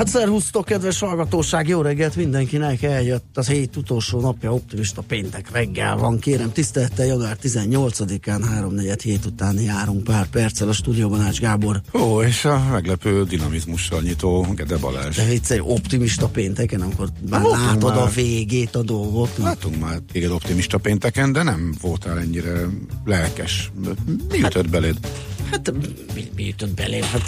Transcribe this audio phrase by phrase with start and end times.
[0.00, 5.96] Hát szervusztok, kedves hallgatóság, jó reggelt mindenkinek, eljött az hét utolsó napja, optimista péntek reggel
[5.96, 11.80] van, kérem tisztelettel, január 18-án, 3 hét után járunk pár perccel a stúdióban Ács Gábor.
[11.92, 15.16] Ó, és a meglepő dinamizmussal nyitó Gede Balázs.
[15.16, 18.02] De viccelj, optimista pénteken, akkor már Voltunk látod már.
[18.02, 19.36] a végét a dolgot.
[19.36, 22.66] Látunk már téged optimista pénteken, de nem voltál ennyire
[23.04, 23.72] lelkes.
[24.28, 24.98] Mi jutott beléd?
[25.50, 25.72] Hát
[26.14, 27.02] mi, mi jutott belém?
[27.02, 27.26] Hát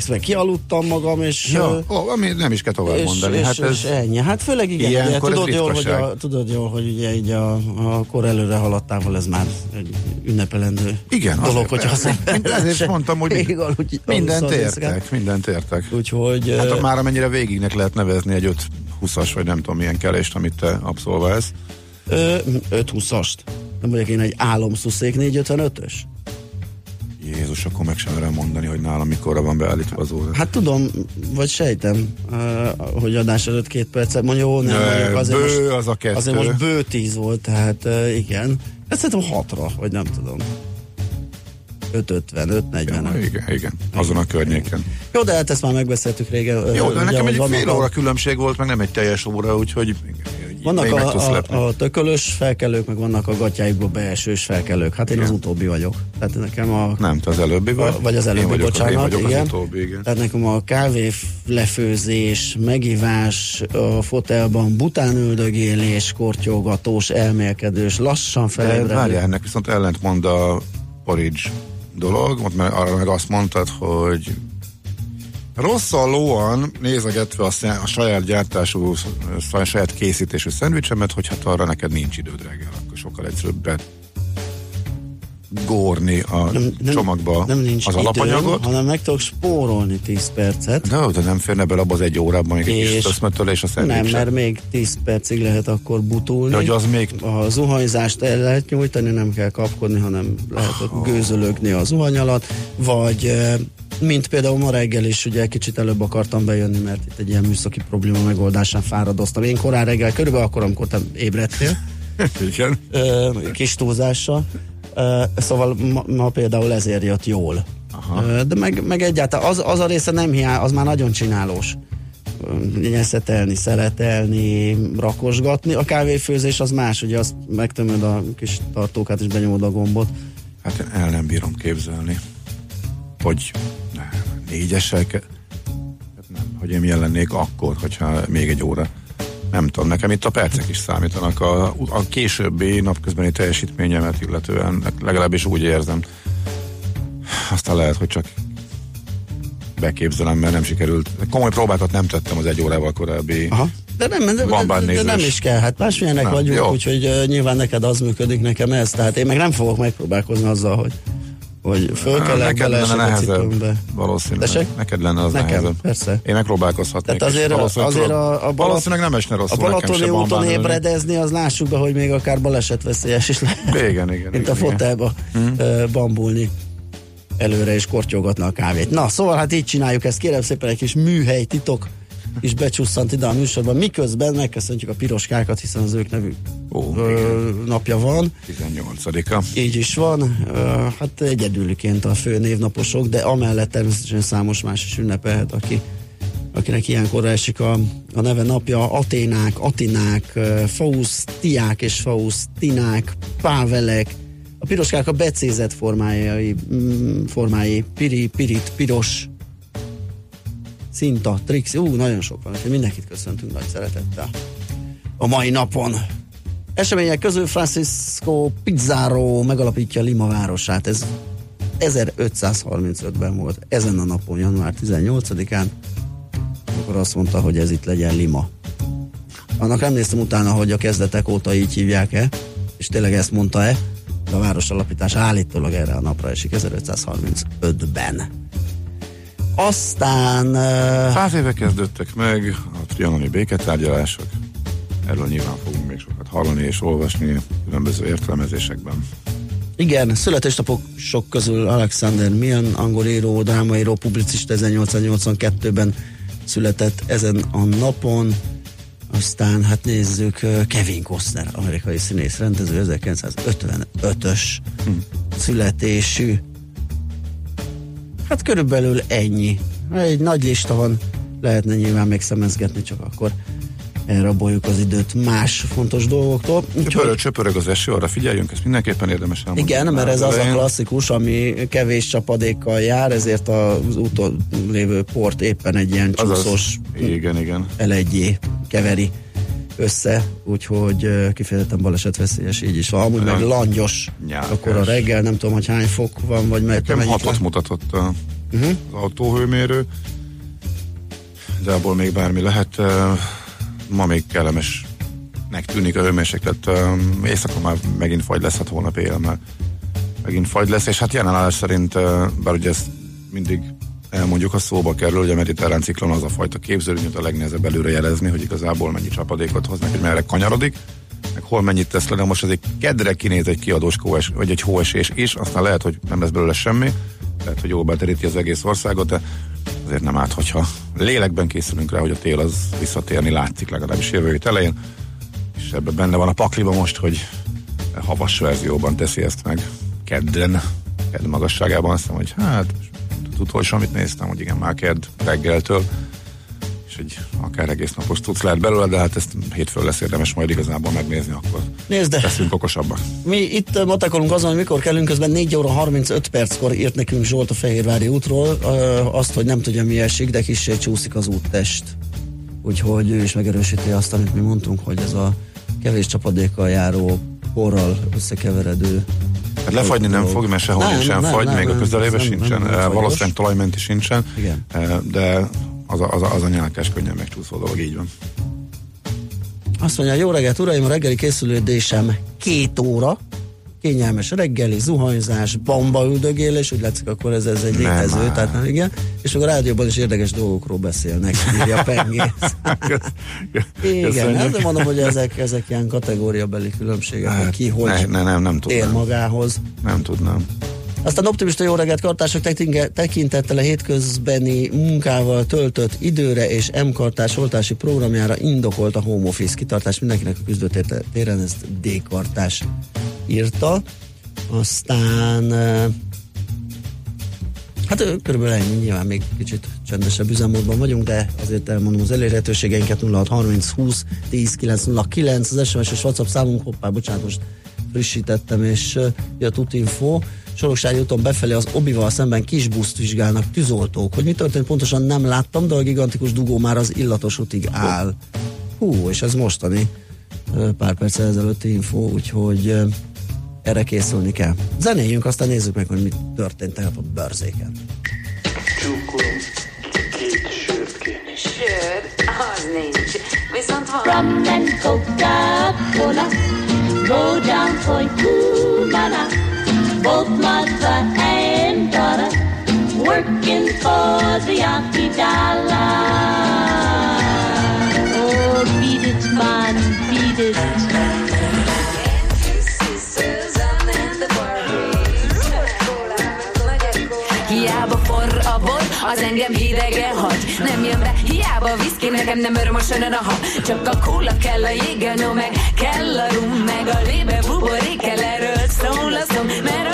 [0.00, 1.52] szépen, kialudtam magam, és...
[1.52, 3.36] Ja, ó, ami nem is kell tovább és, mondani.
[3.36, 4.16] és, hát ez, és ennyi.
[4.16, 8.04] Hát főleg igen, ugye, tudod, jól, hogy a, tudod jól, hogy ugye így a, a
[8.04, 9.88] kor előre haladtával ez már egy
[10.24, 15.84] ünnepelendő igen, dolog, azért, hogyha ember ezért mondtam, hogy aludj- mindent értek, mindent értek.
[15.90, 16.54] Úgyhogy...
[16.58, 18.54] Hát már amennyire végignek lehet nevezni egy
[19.02, 21.52] 5-20-as, vagy nem tudom milyen kelést, amit te abszolválsz.
[22.08, 22.36] ö,
[22.70, 23.34] 5-20-ast.
[23.80, 25.92] Nem vagyok én egy álomszuszék 455-ös?
[27.36, 30.30] Jézus, akkor meg sem merem mondani, hogy nálam mikorra van beállítva az óra.
[30.34, 30.86] Hát tudom,
[31.34, 32.68] vagy sejtem, ö,
[33.00, 35.94] hogy adás előtt két percet, mondja, jó, nem Ö, mondjuk, azért bő most, az a
[35.94, 36.16] kettő.
[36.16, 38.56] azért most bő 10 volt, tehát ö, igen.
[38.88, 40.36] Hát szerintem 6-ra, vagy nem tudom.
[41.92, 42.20] 5-50,
[42.72, 43.12] 5-40.
[43.12, 44.84] Ja, igen, igen, azon a környéken.
[45.12, 46.74] Jó, de hát ezt már megbeszéltük régen.
[46.74, 49.96] Jó, de nekem egy fél óra különbség volt, meg nem egy teljes óra, úgyhogy
[50.74, 54.94] Vannak a, a, a tökölös felkelők, meg vannak a gatyáikból beesős felkelők.
[54.94, 55.94] Hát én az utóbbi vagyok.
[56.18, 56.94] Tehát nekem a...
[56.98, 57.94] Nem, te az előbbi vagy?
[58.02, 59.40] Vagy az Én előbbi, vagyok, bocsánat, én vagyok igen.
[59.40, 60.02] az utóbbi, igen.
[60.02, 61.10] Tehát nekem a kávé
[61.46, 68.94] lefőzés, megivás, a fotelban butánüldögélés, kortyogatós, elmélkedős, lassan felébredő.
[68.94, 70.60] várjál, ennek viszont ellentmond a
[71.04, 71.40] porridge
[71.94, 74.34] dolog, ott meg, arra meg azt mondtad, hogy
[75.60, 78.94] rosszallóan nézegetve a, szá- a saját gyártású,
[79.52, 83.80] a saját készítésű szendvicsemet, hogy hát arra neked nincs időd reggel, akkor sokkal egyszerűbb
[85.66, 88.64] górni a nem, csomagba nem nincs az időm, alapanyagot.
[88.64, 90.88] hanem meg tudok spórolni 10 percet.
[90.88, 93.62] De, de nem férne bele abba az egy órában még egy És- kis szöszmötől és
[93.62, 94.12] a Nem, szendvicset.
[94.12, 96.50] mert még 10 percig lehet akkor butulni.
[96.50, 101.04] De hogy az még A zuhanyzást el lehet nyújtani, nem kell kapkodni, hanem lehet ott
[101.04, 102.44] gőzölögni a zuhany alatt,
[102.76, 103.54] vagy eh,
[104.00, 107.80] mint például ma reggel is, ugye kicsit előbb akartam bejönni, mert itt egy ilyen műszaki
[107.88, 109.42] probléma megoldásán fáradoztam.
[109.42, 111.76] Én korán reggel, körülbelül akkor, amikor te ébredtél,
[112.50, 112.78] igen.
[113.52, 114.44] kis túlzással.
[114.94, 117.64] Ö, Szóval ma, ma például ezért jött jól.
[118.22, 121.74] Ö, De meg, meg egyáltalán az, az a része nem hiány, az már nagyon csinálós.
[122.80, 125.74] Nyeszetelni, szeletelni, rakosgatni.
[125.74, 130.08] A kávéfőzés az más, ugye azt megtömöd a kis tartókát és benyomod a gombot.
[130.62, 132.18] Hát el nem bírom képzelni,
[133.22, 133.50] hogy
[134.50, 135.12] négyesek,
[136.16, 138.86] hát nem, hogy én milyen lennék akkor, hogyha még egy óra.
[139.50, 141.40] Nem tudom, nekem itt a percek is számítanak.
[141.40, 146.00] A, a későbbi napközbeni teljesítményemet illetően legalábbis úgy érzem.
[147.50, 148.24] Aztán lehet, hogy csak
[149.80, 151.10] beképzelem, mert nem sikerült.
[151.30, 153.46] Komoly próbákat nem tettem az egy órával korábbi.
[153.50, 153.68] Aha.
[153.96, 156.70] De nem, de, Van de, de, de nem is kell, hát másmilyenek Nem, vagyunk, jó.
[156.70, 160.76] úgyhogy uh, nyilván neked az működik, nekem ez, tehát én meg nem fogok megpróbálkozni azzal,
[160.76, 160.92] hogy
[161.68, 164.48] hogy föl kell Neked lenne a nehezebb, valószínűleg.
[164.48, 164.66] Tessék?
[164.76, 165.80] Neked lenne az Nekem, nehezebb.
[165.82, 166.20] persze.
[166.26, 167.18] Én megpróbálkozhatnék.
[167.18, 170.44] Tehát azért, valószínűleg azért a, a, Balat, valószínűleg nem esne a rosszul nekem Balatoni úton
[170.44, 173.58] ébredezni, az lássuk be, hogy még akár balesetveszélyes is lehet.
[173.74, 174.30] Igen, igen.
[174.30, 174.56] Mint igen, a igen.
[174.56, 175.12] fotelba
[175.56, 176.50] ö, bambulni
[177.36, 178.90] előre és kortyogatni a kávét.
[178.90, 180.18] Na, szóval hát így csináljuk ezt.
[180.18, 181.86] Kérem szépen egy kis műhely titok
[182.40, 186.32] is becsusszant ide a műsorban, miközben megköszöntjük a piroskákat, hiszen az ők nevű
[186.72, 188.32] Ó, ö, napja van.
[188.48, 189.42] 18-a.
[189.54, 190.46] Így is van.
[190.54, 190.56] Ö,
[190.98, 195.80] Hát egyedüliként a fő névnaposok, de amellett természetesen számos más is ünnepelhet, aki
[196.52, 197.72] akinek ilyenkorra esik a,
[198.14, 204.14] a neve napja, Aténák, Atinák, ö, Fausztiák és Fausztinák, Pávelek,
[204.58, 209.28] a piroskák a becézett formái, mm, formái, piri, pirit, piros,
[210.90, 214.30] Szinta, Trix, ú, nagyon sok van, úgyhogy mindenkit köszöntünk nagy szeretettel
[215.16, 215.94] a mai napon.
[216.74, 220.86] Események közül Francisco Pizzaro megalapítja Lima városát.
[220.86, 221.06] Ez
[221.78, 225.64] 1535-ben volt, ezen a napon, január 18-án,
[226.80, 228.48] akkor azt mondta, hogy ez itt legyen Lima.
[229.58, 232.28] Annak nem néztem utána, hogy a kezdetek óta így hívják-e,
[232.76, 233.76] és tényleg ezt mondta-e,
[234.30, 238.47] de a város alapítás állítólag erre a napra esik 1535-ben.
[239.60, 240.54] Aztán...
[241.12, 244.26] Száz éve kezdődtek meg a trianoni béketárgyalások.
[245.06, 249.04] Erről nyilván fogunk még sokat hallani és olvasni különböző értelmezésekben.
[249.76, 255.94] Igen, születésnapok sok közül Alexander Millen, angol író, drámaíró, publicista 1882-ben
[256.44, 258.34] született ezen a napon.
[259.12, 264.40] Aztán hát nézzük, Kevin Costner, amerikai színész, rendező, 1955-ös
[264.84, 264.90] hm.
[265.38, 266.38] születésű.
[268.28, 269.58] Hát körülbelül ennyi.
[269.94, 270.98] Egy nagy lista van,
[271.40, 273.32] lehetne nyilván még szemezgetni, csak akkor
[274.06, 276.64] elraboljuk az időt más fontos dolgoktól.
[276.88, 279.70] Csöpörög, csöpörög az eső, arra figyeljünk, ezt mindenképpen érdemes elmondani.
[279.70, 284.36] Igen, mert ez az a klasszikus, ami kevés csapadékkal jár, ezért az úton
[284.70, 287.66] lévő port éppen egy ilyen csúszós igen, igen.
[287.76, 288.38] elegyé
[288.68, 289.10] keveri
[289.78, 292.92] össze, úgyhogy kifejezetten balesetveszélyes így is.
[292.92, 294.50] Amúgy meg langyos, Nyálkás.
[294.50, 298.12] akkor a reggel nem tudom, hogy hány fok van, vagy mert Nekem hatot mutatott a,
[298.52, 298.68] uh-huh.
[298.68, 299.86] az autóhőmérő,
[301.64, 302.82] de abból még bármi lehet
[303.88, 306.70] ma még kellemesnek tűnik a hőmérséklet.
[307.24, 309.38] Éjszaka már megint fagy lesz, hát holnap éjjel már
[310.22, 311.94] megint fagy lesz, és hát jelenállás szerint,
[312.42, 312.86] bár ugye ezt
[313.30, 313.60] mindig
[314.10, 317.90] elmondjuk, a szóba kerül, hogy a mediterrán ciklon az a fajta képzőrűnyöt a legnehezebb előre
[317.90, 320.76] jelezni, hogy igazából mennyi csapadékot hoznak, hogy merre kanyarodik,
[321.34, 324.60] meg hol mennyit tesz le, de most azért kedre kinéz egy kiadós hóes, vagy egy
[324.60, 326.92] hóesés is, aztán lehet, hogy nem lesz belőle semmi,
[327.44, 329.20] lehet, hogy jól beteríti az egész országot, de
[329.86, 334.30] azért nem árt, hogyha lélekben készülünk rá, hogy a tél az visszatérni látszik legalábbis jövő
[334.30, 334.78] hét elején,
[335.56, 337.28] és ebben benne van a pakliba most, hogy
[337.94, 339.68] havas verzióban teszi ezt meg
[340.04, 340.62] kedden,
[341.10, 342.74] kedd magasságában, azt mondom, hogy hát
[343.38, 345.84] az utolsó, amit néztem, hogy igen, már kedd reggeltől,
[346.98, 350.92] egy akár egész napos tudsz lehet belőle, de hát ezt hétfőn lesz érdemes majd igazából
[350.92, 352.20] megnézni, akkor Nézd de.
[352.22, 352.98] leszünk okosabbak.
[353.24, 357.50] Mi itt matakolunk azon, hogy mikor kellünk, közben 4 óra 35 perckor írt nekünk Zsolt
[357.50, 358.48] a Fehérvári útról,
[359.12, 361.84] azt, hogy nem tudja mi esik, de kissé csúszik az úttest.
[362.62, 365.34] Úgyhogy ő is megerősíti azt, amit mi mondtunk, hogy ez a
[365.82, 367.18] kevés csapadékkal járó
[367.54, 369.04] porral összekeveredő
[369.64, 372.70] Hát lefagyni nem fog, mert sehol nincsen fagy, nem, még nem, a közelében sincsen, nem,
[372.70, 374.66] nem valószínűleg talajmenti sincsen, Igen.
[375.12, 375.48] de
[375.86, 378.10] az a, az a, az a nyálkás könnyen megcsúszó dolog, így van.
[379.80, 383.18] Azt mondja, jó reggelt, uraim, a reggeli készülődésem két óra,
[383.80, 388.92] kényelmes reggeli, zuhanyzás, bamba üldögélés, úgy látszik, akkor ez, ez egy létező, tehát nem, igen,
[389.22, 392.54] és akkor a rádióban is érdekes dolgokról beszélnek, írja Pengész.
[393.82, 398.42] igen, hát mondom, hogy ezek, ezek ilyen kategóriabeli különbségek, hát, ki hogy ne, ne, nem,
[398.42, 399.60] nem ér magához.
[399.82, 400.46] Nem tudnám.
[401.02, 402.42] Aztán optimista jó reggelt kartások
[402.92, 409.98] tekintettel a hétközbeni munkával töltött időre és M-kartás oltási programjára indokolt a home office kitartás.
[409.98, 412.64] Mindenkinek a küzdőtéren, ezt D-kartás
[413.28, 413.82] írta.
[414.50, 415.52] Aztán
[417.88, 423.68] Hát körülbelül ennyi, nyilván még kicsit csendesebb üzemmódban vagyunk, de azért elmondom az elérhetőségeinket 0630
[423.68, 427.40] 20 10 909, az SMS és WhatsApp számunk, hoppá, bocsánat, most
[427.92, 428.98] frissítettem, és
[429.38, 430.20] jött útinfo.
[430.54, 434.14] Soroksári úton befelé az Obival szemben kis buszt vizsgálnak tűzoltók.
[434.14, 438.14] Hogy mi történt pontosan nem láttam, de a gigantikus dugó már az illatos útig áll.
[438.78, 439.88] Hú, és ez mostani
[440.78, 442.74] pár perccel ezelőtti info, úgyhogy
[443.84, 444.54] készülni kell.
[444.78, 447.72] Zenéljünk, aztán nézzük meg, hogy mi történt tegnap a bőrzéken.
[448.80, 449.36] Csókolom,
[450.18, 453.12] két Sör, az nincs,
[453.52, 454.02] viszont van.
[454.02, 456.26] Rum and Coca-Cola,
[457.06, 458.88] go down for cool,
[460.02, 462.28] both mother and daughter
[462.96, 466.97] working for the Yankee dollar.
[479.02, 480.56] Az engem hidegen hagy.
[480.58, 483.32] Nem jön be, hiába viszki, nekem nem örömösön a ha
[483.66, 488.00] Csak a kóla kell a jégel, no meg kell a rum Meg a lébe buborék
[488.00, 489.87] kell, erről szól a szom Mert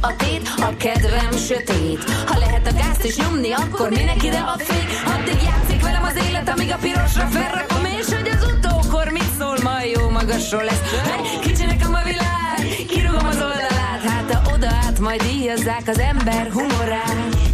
[0.00, 2.04] a tét, a kedvem sötét.
[2.26, 4.88] Ha lehet a gázt is nyomni, akkor minek ide a fék?
[5.06, 9.58] Addig játszik velem az élet, amíg a pirosra felrakom, és hogy az utókor mit szól,
[9.62, 10.80] majd jó magasról lesz.
[11.10, 15.98] Hey, kicsi nekem a világ, kirúgom az oldalát, hát a oda át majd díjazzák az
[15.98, 17.47] ember humorát.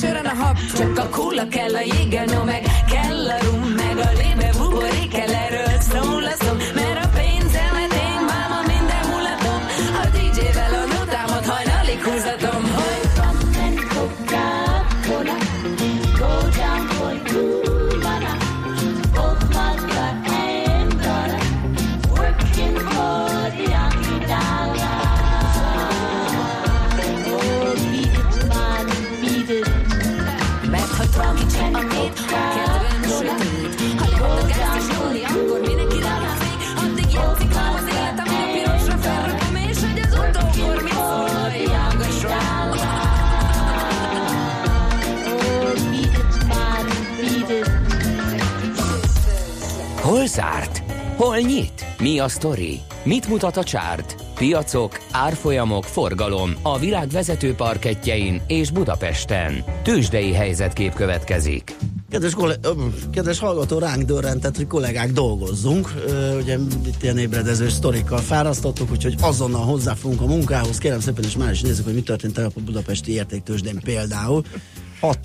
[0.00, 0.56] Sörön a hab.
[0.76, 2.79] Csak a kóla kell, a jéggel, no meg
[50.40, 50.82] zárt?
[51.16, 51.86] Hol nyit?
[51.98, 52.80] Mi a sztori?
[53.04, 54.14] Mit mutat a csárt?
[54.34, 59.64] Piacok, árfolyamok, forgalom a világ vezető parketjein és Budapesten.
[59.82, 61.76] Tősdei helyzetkép következik.
[62.10, 62.70] Kedves, ö,
[63.12, 65.94] kedves hallgató, ránk dörrentett, hogy kollégák dolgozzunk.
[66.06, 70.78] Ö, ugye itt ilyen ébredező sztorikkal fárasztottuk, úgyhogy azonnal hozzáfogunk a munkához.
[70.78, 74.44] Kérem szépen, és már is nézzük, hogy mi történt a budapesti értéktősdén például.
[75.00, 75.18] 6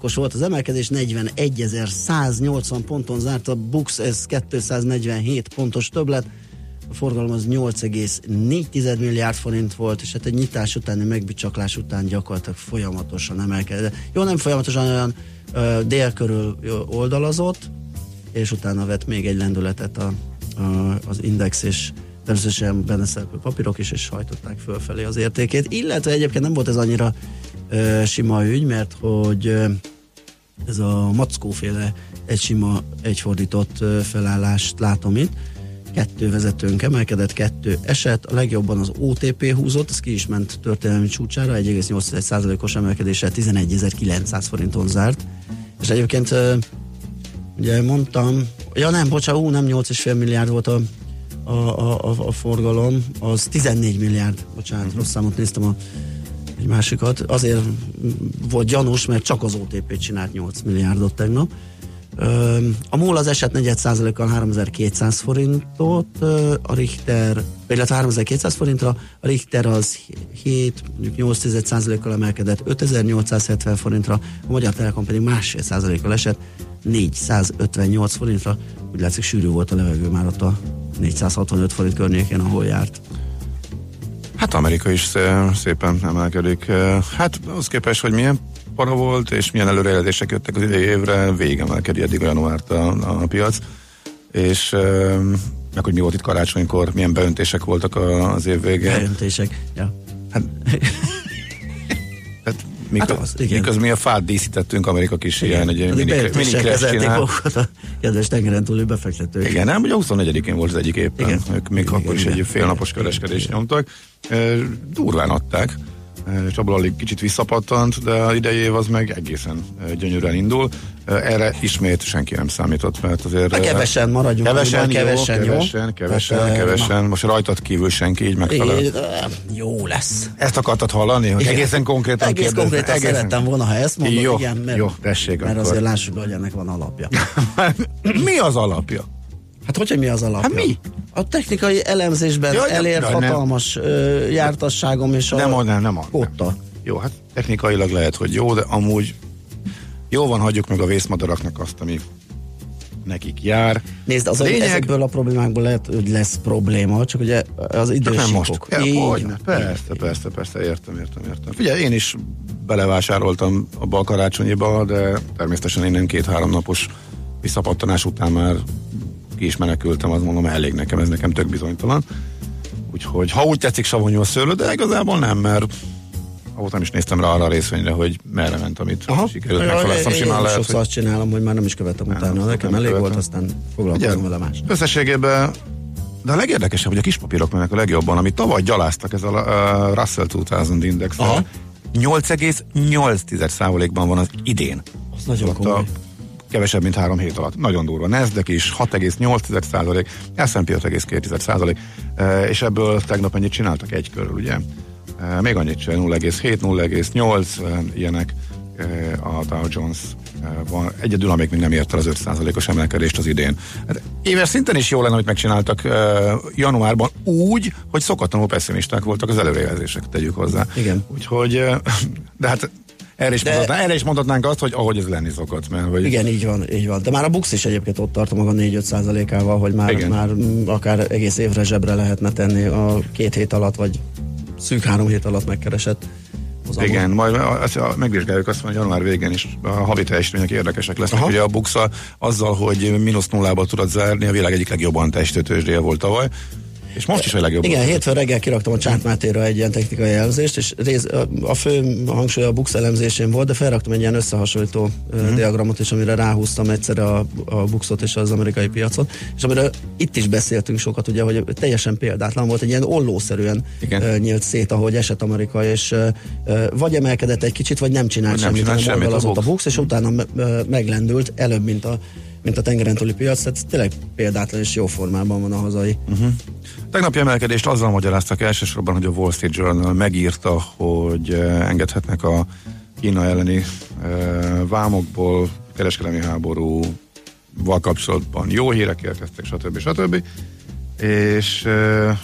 [0.00, 6.26] os volt az emelkedés, 41.180 ponton zárt a Bux, ez 247 pontos többlet,
[6.90, 12.56] a forgalom az 8,4 milliárd forint volt, és hát egy nyitás utáni megbicsaklás után gyakorlatilag
[12.56, 13.94] folyamatosan emelkedett.
[14.12, 15.14] Jó, nem folyamatosan olyan
[15.52, 17.70] ö, dél körül oldalazott,
[18.32, 20.12] és utána vett még egy lendületet a,
[20.56, 21.90] a, az index, és
[22.24, 25.72] természetesen benne szereplő papírok is, és hajtották fölfelé az értékét.
[25.72, 27.14] Illetve egyébként nem volt ez annyira
[27.68, 29.66] ö, sima ügy, mert hogy ö,
[30.66, 31.92] ez a mackóféle
[32.26, 35.32] egy sima, egyfordított ö, felállást látom itt.
[35.94, 41.06] Kettő vezetőnk emelkedett, kettő eset, a legjobban az OTP húzott, ez ki is ment történelmi
[41.06, 45.26] csúcsára, 1,8%-os emelkedéssel 11.900 forinton zárt.
[45.80, 46.34] És egyébként
[47.58, 50.80] ugye mondtam, ja nem, bocsánat, ú, nem 8,5 milliárd volt a,
[51.44, 55.76] a, a, a, a forgalom, az 14 milliárd, bocsánat, rossz számot néztem a
[56.66, 57.20] egy másikat.
[57.20, 57.60] Azért
[58.50, 61.50] volt gyanús, mert csak az OTP csinált 8 milliárdot tegnap.
[62.90, 66.22] A MOL az eset 4 kal 3200 forintot,
[66.62, 69.96] a Richter, illetve 3200 forintra, a Richter az
[70.42, 74.14] 7, mondjuk 8 kal emelkedett 5870 forintra,
[74.48, 76.38] a Magyar Telekom pedig másfél százalékkal esett
[76.82, 78.58] 458 forintra.
[78.92, 80.58] Úgy látszik sűrű volt a levegő már ott a
[81.00, 83.00] 465 forint környékén, ahol járt.
[84.36, 86.66] Hát Amerika is szé- szépen emelkedik.
[87.16, 88.38] Hát az képest, hogy milyen
[88.74, 92.88] para volt, és milyen előrejelzések jöttek az idei évre, végemelkedi eddig januárt a,
[93.22, 93.58] a piac,
[94.32, 95.14] és ö,
[95.74, 98.92] meg hogy mi volt itt karácsonykor, milyen beöntések voltak az év végén.
[98.92, 99.60] Bejöntések.
[99.76, 99.94] Ja.
[100.30, 100.42] Hát,
[102.90, 103.58] mikor, Hát az, igen.
[103.58, 107.00] miközben mi a fát díszítettünk, Amerika kis ilyen, egy Addig mini, mini bejöntések crash kezelték
[107.00, 107.18] csinál.
[107.18, 107.68] magukat a
[108.00, 109.48] kedves tengeren túli befektetők.
[109.48, 111.26] Igen, nem, ugye 24-én volt az egyik éppen.
[111.26, 111.40] Igen.
[111.54, 112.38] Ők még Igen, akkor is igen.
[112.38, 113.88] egy félnapos kereskedést nyomtak.
[114.28, 114.54] E,
[114.94, 115.78] Durván adták,
[116.50, 120.68] és abból alig kicsit visszapattant, de a idei év az meg egészen e, gyönyörűen indul.
[121.04, 123.52] E, Erre ismét senki nem számított, mert azért...
[123.52, 125.50] Hát kevesen maradjunk, Kevesen, jó, kevesen, jó.
[125.50, 127.04] kevesen, kevesen, Hát, e, kevesen.
[127.04, 128.78] Most rajtad kívül senki így megfelel.
[128.78, 128.90] É,
[129.54, 130.30] jó lesz.
[130.36, 131.30] Ezt akartad hallani?
[131.30, 131.52] Hogy Igen.
[131.54, 132.60] egészen konkrétan Egész kérdezte?
[132.60, 135.70] konkrétan Egészen- szerettem volna, ha ezt mondod, Jó, igen, mert, jó, tessék mert akkor.
[135.70, 137.08] azért lássuk, hogy ennek van alapja.
[138.24, 139.04] mi az alapja?
[139.66, 140.40] Hát hogy, hogy mi az alapja?
[140.40, 140.78] Hát mi?
[141.10, 143.12] A technikai elemzésben Jaj, nem, nem.
[143.12, 145.98] hatalmas ö, jártasságom és a Nem, nem, nem, nem.
[146.10, 146.56] kotta.
[146.82, 149.14] Jó, hát technikailag lehet, hogy jó, de amúgy
[150.08, 152.00] jó van, hagyjuk meg a vészmadaraknak azt, ami
[153.04, 153.82] nekik jár.
[154.04, 154.68] Nézd, az Lényeg...
[154.68, 158.58] ezekből a problémákból lehet, hogy lesz probléma, csak ugye az idős nem most.
[158.70, 161.52] Ja, hogy persze, persze, persze, értem, értem, értem.
[161.52, 162.14] Figyelj, én is
[162.66, 166.88] belevásároltam abba a karácsonyiba, de természetesen innen két-három napos
[167.40, 168.54] visszapattanás után már
[169.36, 172.04] ki is menekültem, azt mondom, elég nekem, ez nekem tök bizonytalan.
[172.92, 175.74] Úgyhogy ha úgy tetszik savanyú a szőlő, de igazából nem, mert
[176.54, 179.26] ahhoz nem is néztem rá arra a részvényre, hogy merre ment, amit Aha.
[179.26, 180.56] sikerült ja, megfeleztem simán lehet.
[180.56, 180.84] Sokszor hogy...
[180.84, 182.44] azt csinálom, hogy már nem is követem nem, utána.
[182.44, 183.00] Nekem elég követem.
[183.00, 184.62] volt, aztán foglalkozom vele más.
[184.66, 185.50] Összességében
[186.24, 189.40] de a legérdekesebb, hogy a kispapírok mennek a legjobban, amit tavaly gyaláztak, ez a uh,
[189.94, 191.16] Russell 2000 Index.
[191.94, 194.82] 8,8%-ban van az idén.
[195.16, 195.84] Az nagyon komoly
[196.56, 197.56] kevesebb, mint három hét alatt.
[197.56, 198.06] Nagyon durva.
[198.06, 200.08] Nasdaq is 6,8 százalék,
[200.46, 201.78] S&P 5,2 százalék,
[202.14, 204.56] e, és ebből tegnap ennyit csináltak egy körül, ugye?
[205.20, 208.34] E, még annyit sem, 0,7, 0,8 e, ilyenek
[209.22, 209.98] a Dow Jones
[210.68, 213.56] van egyedül, amíg még nem ért el az 5%-os emelkedést az idén.
[213.86, 215.82] Hát éves szinten is jó lenne, hogy megcsináltak
[216.54, 220.66] januárban úgy, hogy szokatlanul pessimisták voltak az előrejelzések, tegyük hozzá.
[220.76, 221.04] Igen.
[221.08, 221.64] Úgyhogy,
[222.40, 222.70] de hát
[223.16, 223.50] erre is, De...
[223.50, 225.68] mondhatnánk, erre is mondhatnánk azt, hogy ahogy ez lenni szokott.
[225.68, 226.04] Mert, hogy...
[226.04, 227.02] Igen, így van, így van.
[227.02, 230.28] De már a Bux is egyébként ott tart maga 4-5 százalékával, hogy már, már
[230.66, 234.00] akár egész évre zsebre lehetne tenni a két hét alatt, vagy
[234.58, 236.06] szűk három hét alatt megkeresett
[236.68, 241.20] az Igen, majd azt, megvizsgáljuk azt, hogy január végén is a havi teljesítmények érdekesek lesznek.
[241.20, 241.28] Aha.
[241.28, 245.98] Ugye a Buxa azzal, hogy mínusz nullába tudod zárni, a világ egyik legjobban teljesítő volt
[245.98, 246.28] tavaly.
[246.96, 247.64] És most is a legjobb.
[247.64, 251.06] Igen, hétfőn reggel kiraktam a Csárt egy ilyen technikai elemzést, és rész,
[251.40, 255.34] a fő hangsúly a Bux elemzésén volt, de felraktam egy ilyen összehasonlító uh-huh.
[255.34, 260.16] diagramot is, amire ráhúztam egyszerre a, a Buxot és az amerikai piacot, és amire itt
[260.16, 264.20] is beszéltünk sokat, ugye, hogy teljesen példátlan volt, egy ilyen ollószerűen Igen.
[264.20, 265.94] nyílt szét, ahogy esett Amerika, és
[266.72, 269.78] vagy emelkedett egy kicsit, vagy nem csinált nem semmit, hanem semmit a, a Bux, és
[269.78, 270.24] utána
[270.68, 271.98] meglendült előbb, mint a
[272.46, 275.96] mint a tengeren túli piac, tehát tényleg példátlan és jó formában van a hazai.
[276.08, 276.28] Uh-huh.
[276.90, 282.46] Tegnapi emelkedést azzal magyaráztak elsősorban, hogy a Wall Street Journal megírta, hogy eh, engedhetnek a
[283.00, 283.64] Kína elleni
[284.02, 289.78] uh, vámokból, kereskedelmi háborúval kapcsolatban jó hírek érkeztek, stb.
[289.78, 290.22] stb.
[291.00, 292.16] És uh,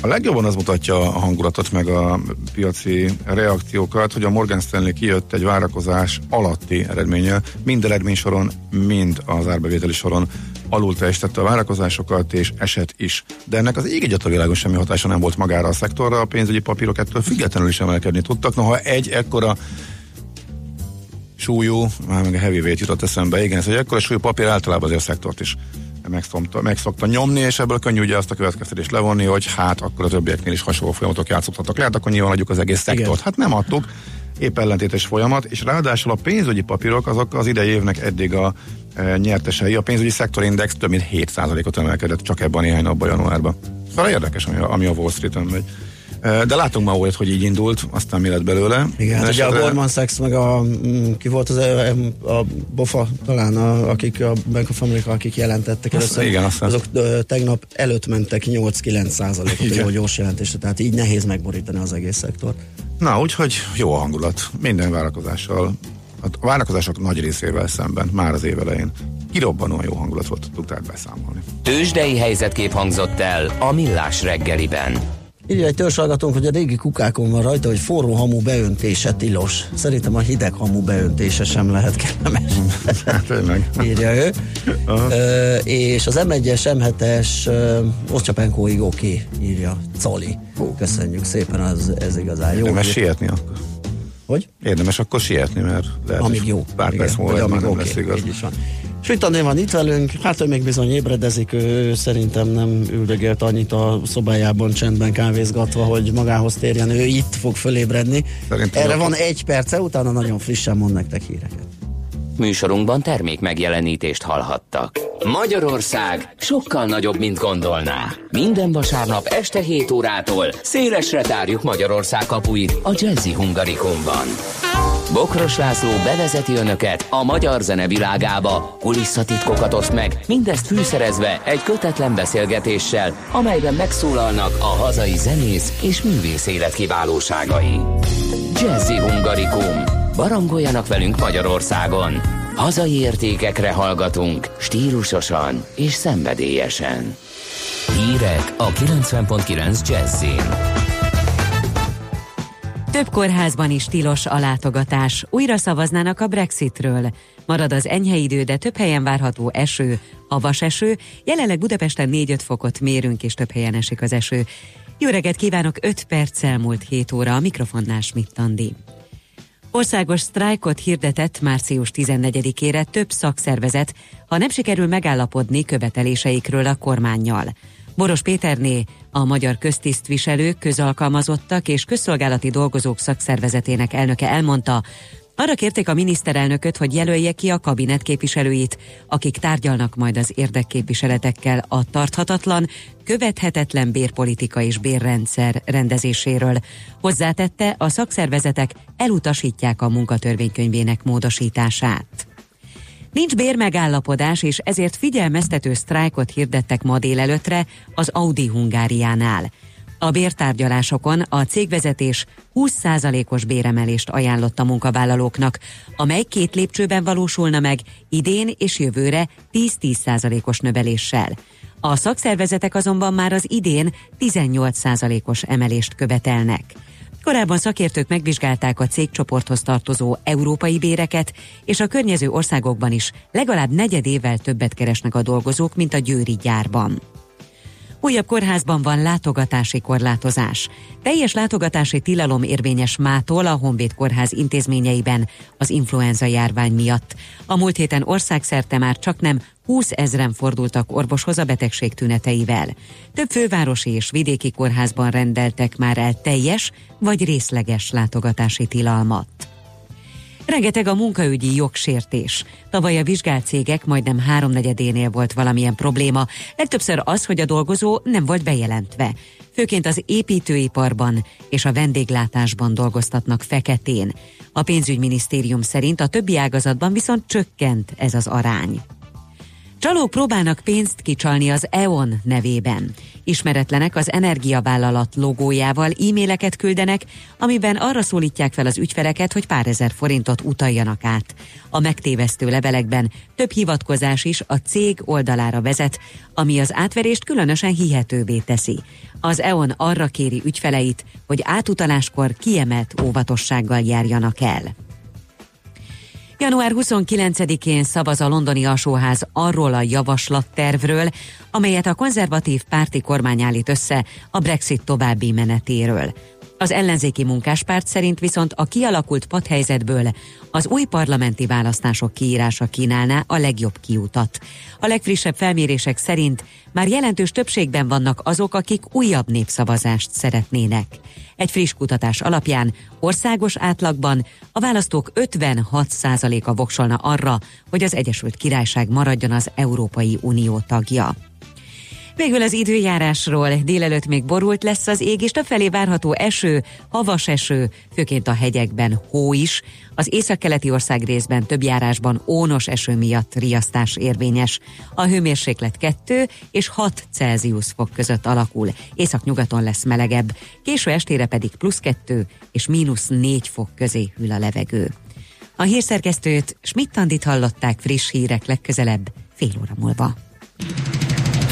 [0.00, 2.20] a legjobban az mutatja a hangulatot, meg a
[2.52, 9.48] piaci reakciókat, hogy a Morgan Stanley kijött egy várakozás alatti eredménye, mind eredménysoron, mind az
[9.48, 10.28] árbevételi soron
[10.68, 13.24] alul teljesítette a várakozásokat, és eset is.
[13.44, 16.24] De ennek az ég egyet a világon semmi hatása nem volt magára a szektorra, a
[16.24, 18.54] pénzügyi papírok ettől függetlenül is emelkedni tudtak.
[18.54, 19.56] Noha egy ekkora
[21.36, 25.00] súlyú, már meg a heavyweight jutott eszembe, igen, ez egy ekkora súlyú papír általában azért
[25.00, 25.56] a szektort is
[26.08, 30.08] megszokta, megszokta nyomni, és ebből könnyű ugye azt a következtetést levonni, hogy hát akkor a
[30.08, 31.76] többieknél is hasonló folyamatok játszottak.
[31.76, 33.08] Lehet, akkor nyilván adjuk az egész szektort.
[33.08, 33.22] Igen.
[33.24, 33.84] Hát nem adtuk,
[34.38, 38.54] épp ellentétes folyamat, és ráadásul a pénzügyi papírok azok az idei évnek eddig a
[38.94, 39.74] e, nyertesei.
[39.74, 43.56] A pénzügyi szektorindex több mint 7%-ot emelkedett csak ebben a néhány napban januárban.
[43.88, 45.64] Szóval érdekes, ami a, ami a Wall Street-en megy.
[46.20, 48.86] De látunk ma olyat, hogy így indult, aztán mi lett belőle.
[48.98, 51.56] Igen, hát ugye a Goldman Sachs, meg a, mm, ki volt az,
[52.22, 56.68] a BOFA talán, a, akik a Bank of America, akik jelentettek először, igen, aztán.
[56.68, 56.84] azok
[57.26, 62.58] tegnap előtt mentek 8-9 százalékot a gyors jelentésre, tehát így nehéz megborítani az egész szektort.
[62.98, 65.72] Na, úgyhogy jó a hangulat, minden várakozással
[66.20, 68.90] a várakozások nagy részével szemben már az év elején
[69.32, 71.40] kirobbanóan jó hangulat volt, tudták beszámolni.
[71.62, 75.17] Tőzsdei helyzetkép hangzott el a Millás reggeliben.
[75.50, 79.64] Írja egy törzsalgatónk, hogy a régi kukákon van rajta, hogy forró hamu beöntése tilos.
[79.74, 82.52] Szerintem a hideg hamu beöntése sem lehet kellemes.
[83.06, 83.32] Hát,
[83.82, 84.30] Írja ő.
[85.10, 87.28] Ö, és az M1-es, M7-es
[88.10, 90.38] Oszcsapenkóig oké, írja Cali.
[90.78, 92.58] Köszönjük szépen, az, ez igazán jó.
[92.58, 93.56] Érdemes sietni akkor.
[94.28, 94.48] Hogy?
[94.62, 96.64] Érdemes akkor sietni, mert lehet, amíg jó.
[96.76, 97.84] pár perc múlva már nem okay.
[97.84, 98.18] lesz igaz.
[98.18, 98.52] Így is van.
[99.00, 104.00] Sütandé van itt velünk, hát ő még bizony ébredezik, ő szerintem nem üldögélt annyit a
[104.04, 108.24] szobájában csendben kávézgatva, hogy magához térjen, ő itt fog fölébredni.
[108.48, 111.66] Szerintem Erre van egy perce, utána nagyon frissen mond nektek híreket.
[112.36, 115.07] Műsorunkban termék megjelenítést hallhattak.
[115.24, 118.12] Magyarország sokkal nagyobb, mint gondolná.
[118.30, 124.26] Minden vasárnap este 7 órától szélesre tárjuk Magyarország kapuit a Jazzy Hungarikumban.
[125.12, 132.14] Bokros László bevezeti önöket a magyar zene világába, kulisszatitkokat oszt meg, mindezt fűszerezve egy kötetlen
[132.14, 137.80] beszélgetéssel, amelyben megszólalnak a hazai zenész és művész élet kiválóságai.
[138.60, 139.84] Jazzy Hungarikum.
[140.16, 142.37] Barangoljanak velünk Magyarországon.
[142.58, 147.16] Hazai értékekre hallgatunk, stílusosan és szenvedélyesen.
[147.96, 150.42] Hírek a 90.9 Jazzin.
[152.90, 155.24] Több kórházban is tilos a látogatás.
[155.30, 157.10] Újra szavaznának a Brexitről.
[157.46, 160.98] Marad az enyhe idő, de több helyen várható eső, havas eső.
[161.24, 164.46] Jelenleg Budapesten 4-5 fokot mérünk, és több helyen esik az eső.
[164.98, 168.74] Jó reggelt kívánok, 5 perc elmúlt 7 óra, a mikrofonnál Schmidt Andi.
[169.70, 173.94] Országos sztrájkot hirdetett március 14-ére több szakszervezet,
[174.26, 177.44] ha nem sikerül megállapodni követeléseikről a kormányjal.
[177.96, 184.82] Boros Péterné, a Magyar Köztisztviselők, Közalkalmazottak és Közszolgálati Dolgozók Szakszervezetének elnöke elmondta,
[185.40, 191.64] arra kérték a miniszterelnököt, hogy jelölje ki a kabinet képviselőit, akik tárgyalnak majd az érdekképviseletekkel
[191.68, 192.66] a tarthatatlan,
[193.04, 196.58] követhetetlen bérpolitika és bérrendszer rendezéséről.
[197.00, 202.26] Hozzátette, a szakszervezetek elutasítják a munkatörvénykönyvének módosítását.
[203.12, 209.50] Nincs bérmegállapodás, és ezért figyelmeztető sztrájkot hirdettek ma délelőttre az Audi Hungáriánál.
[209.98, 215.58] A bértárgyalásokon a cégvezetés 20%-os béremelést ajánlott a munkavállalóknak,
[215.96, 221.28] amely két lépcsőben valósulna meg idén és jövőre 10-10%-os növeléssel.
[221.80, 226.62] A szakszervezetek azonban már az idén 18%-os emelést követelnek.
[227.22, 231.32] Korábban szakértők megvizsgálták a cégcsoporthoz tartozó európai béreket,
[231.64, 237.00] és a környező országokban is legalább negyedével többet keresnek a dolgozók, mint a győri gyárban.
[238.00, 240.68] Újabb kórházban van látogatási korlátozás.
[241.02, 247.14] Teljes látogatási tilalom érvényes mától a Honvéd Kórház intézményeiben az influenza járvány miatt.
[247.46, 252.68] A múlt héten országszerte már csak nem 20 ezren fordultak orvoshoz a betegség tüneteivel.
[253.14, 259.26] Több fővárosi és vidéki kórházban rendeltek már el teljes vagy részleges látogatási tilalmat.
[260.48, 262.44] Rengeteg a munkaügyi jogsértés.
[262.70, 268.24] Tavaly a vizsgált cégek majdnem háromnegyedénél volt valamilyen probléma, legtöbbször az, hogy a dolgozó nem
[268.24, 269.14] volt bejelentve.
[269.52, 274.12] Főként az építőiparban és a vendéglátásban dolgoztatnak feketén.
[274.52, 278.80] A pénzügyminisztérium szerint a többi ágazatban viszont csökkent ez az arány.
[279.80, 282.94] Csalók próbálnak pénzt kicsalni az EON nevében.
[283.24, 287.04] Ismeretlenek az energiavállalat logójával e-maileket küldenek,
[287.38, 291.34] amiben arra szólítják fel az ügyfeleket, hogy pár ezer forintot utaljanak át.
[291.70, 295.98] A megtévesztő levelekben több hivatkozás is a cég oldalára vezet,
[296.34, 298.78] ami az átverést különösen hihetővé teszi.
[299.20, 304.87] Az EON arra kéri ügyfeleit, hogy átutaláskor kiemelt óvatossággal járjanak el.
[306.40, 311.08] Január 29-én szavaz a londoni alsóház arról a javaslattervről,
[311.50, 316.12] amelyet a konzervatív párti kormány állít össze a Brexit további menetéről.
[316.60, 320.10] Az ellenzéki munkáspárt szerint viszont a kialakult padhelyzetből
[320.50, 324.38] az új parlamenti választások kiírása kínálná a legjobb kiutat.
[324.80, 330.86] A legfrissebb felmérések szerint már jelentős többségben vannak azok, akik újabb népszavazást szeretnének.
[331.36, 337.38] Egy friss kutatás alapján országos átlagban a választók 56%-a voksolna arra,
[337.70, 341.14] hogy az Egyesült Királyság maradjon az Európai Unió tagja.
[342.18, 347.70] Végül az időjárásról délelőtt még borult lesz az ég, és felé várható eső, havas eső,
[347.94, 349.62] főként a hegyekben hó is.
[349.94, 354.58] Az északkeleti ország részben több járásban ónos eső miatt riasztás érvényes.
[354.94, 358.68] A hőmérséklet 2 és 6 Celsius fok között alakul.
[358.94, 364.38] Északnyugaton lesz melegebb, késő estére pedig plusz 2 és mínusz 4 fok közé hűl a
[364.38, 364.90] levegő.
[365.56, 370.14] A hírszerkesztőt Schmidt-Tandit hallották friss hírek legközelebb fél óra múlva.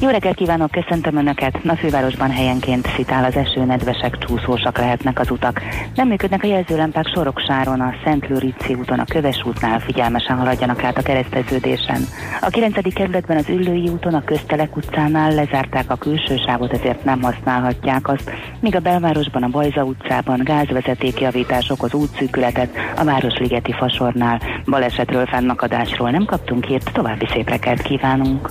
[0.00, 1.60] Jó reggelt kívánok, köszöntöm Önöket!
[1.68, 5.62] A fővárosban helyenként szitál az eső, nedvesek, csúszósak lehetnek az utak.
[5.94, 10.98] Nem működnek a jelzőlámpák Soroksáron, a Szent Lőrici úton, a Köves útnál figyelmesen haladjanak át
[10.98, 12.00] a kereszteződésen.
[12.40, 12.94] A 9.
[12.94, 18.30] kerületben az Üllői úton, a Köztelek utcánál lezárták a külső sávot, ezért nem használhatják azt,
[18.60, 26.24] míg a belvárosban, a Bajza utcában gázvezetékjavítások az útszűkületet, a Városligeti fasornál balesetről, fennakadásról nem
[26.24, 28.50] kaptunk hírt, további szép kívánunk!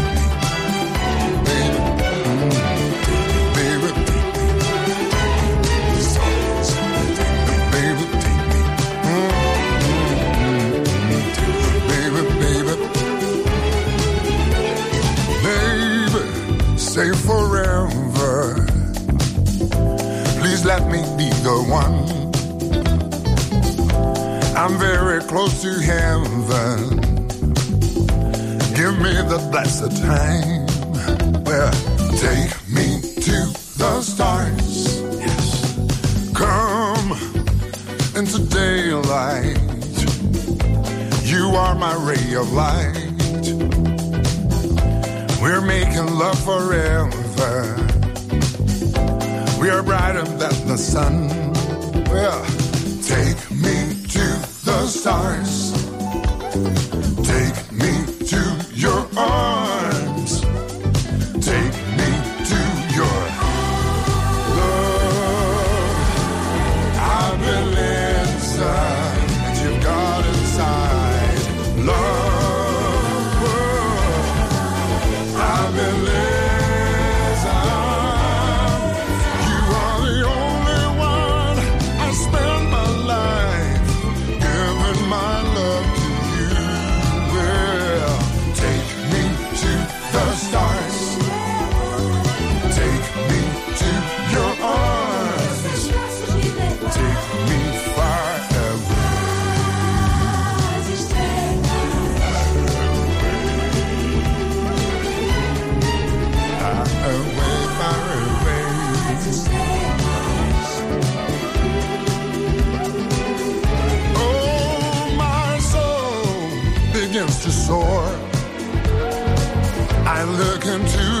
[20.71, 21.99] Let me be the one.
[24.55, 27.01] I'm very close to heaven.
[28.79, 30.63] Give me the blessed time
[31.43, 31.71] where
[32.25, 33.37] Take me to
[33.81, 35.01] the stars.
[35.19, 35.45] Yes.
[36.33, 37.11] Come
[38.15, 39.59] into daylight.
[41.31, 43.09] You are my ray of light.
[45.41, 47.90] We're making love forever.
[49.61, 51.27] We are brighter than the sun.
[52.09, 52.43] Well,
[53.03, 54.25] take me to
[54.65, 55.71] the stars.
[57.27, 57.50] Take
[120.21, 121.20] I look into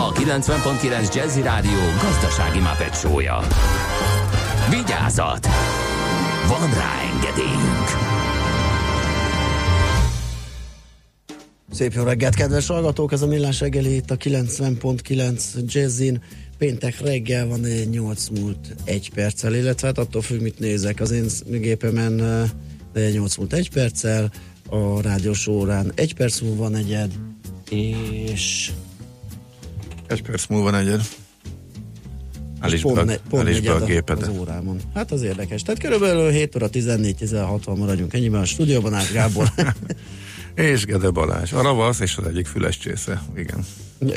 [0.00, 3.38] a 90.9 Jazzy Rádió gazdasági mapetsója.
[4.70, 5.46] Vigyázat!
[6.48, 7.88] Van rá engedélyünk!
[11.70, 13.12] Szép jó reggelt, kedves hallgatók!
[13.12, 16.22] Ez a Millás reggeli itt a 90.9 Jazzin.
[16.58, 21.00] Péntek reggel van egy 8 múlt egy perccel, illetve hát attól függ, mit nézek.
[21.00, 22.16] Az én gépemen
[22.92, 24.32] de 8 múlt egy perccel,
[24.68, 27.12] a rádiós órán egy perc múlva negyed,
[27.70, 28.70] és
[30.08, 31.00] Egy perc múlva negyed.
[32.60, 34.28] Állítsd pont, be, ne, pont be a az gépedet.
[34.28, 34.80] órámon.
[34.94, 35.62] Hát az érdekes.
[35.62, 39.52] Tehát körülbelül 7 óra 14-16-ban maradjunk ennyiben a stúdióban, Ács Gábor.
[40.54, 41.52] És Gede Balázs.
[41.52, 43.22] A ravasz és az egyik füles csésze.
[43.36, 43.64] Igen.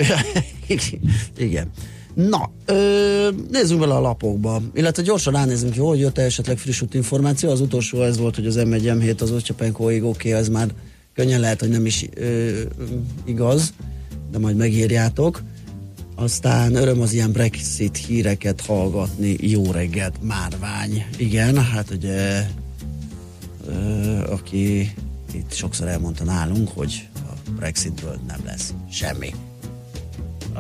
[1.38, 1.72] Igen.
[2.14, 7.50] Na, ö, nézzünk bele a lapokba, illetve gyorsan ránézzünk, jó, hogy jött esetleg frissült információ.
[7.50, 10.68] Az utolsó ez volt, hogy az M1 M7 az Ocsapenkóig oké, okay, ez már
[11.14, 12.50] könnyen lehet, hogy nem is ö,
[13.26, 13.74] igaz,
[14.32, 15.42] de majd megírjátok.
[16.22, 19.36] Aztán öröm az ilyen Brexit híreket hallgatni.
[19.40, 21.06] Jó reggelt, márvány.
[21.18, 22.48] Igen, hát ugye,
[24.30, 24.94] aki
[25.34, 29.30] itt sokszor elmondta nálunk, hogy a Brexitből nem lesz semmi.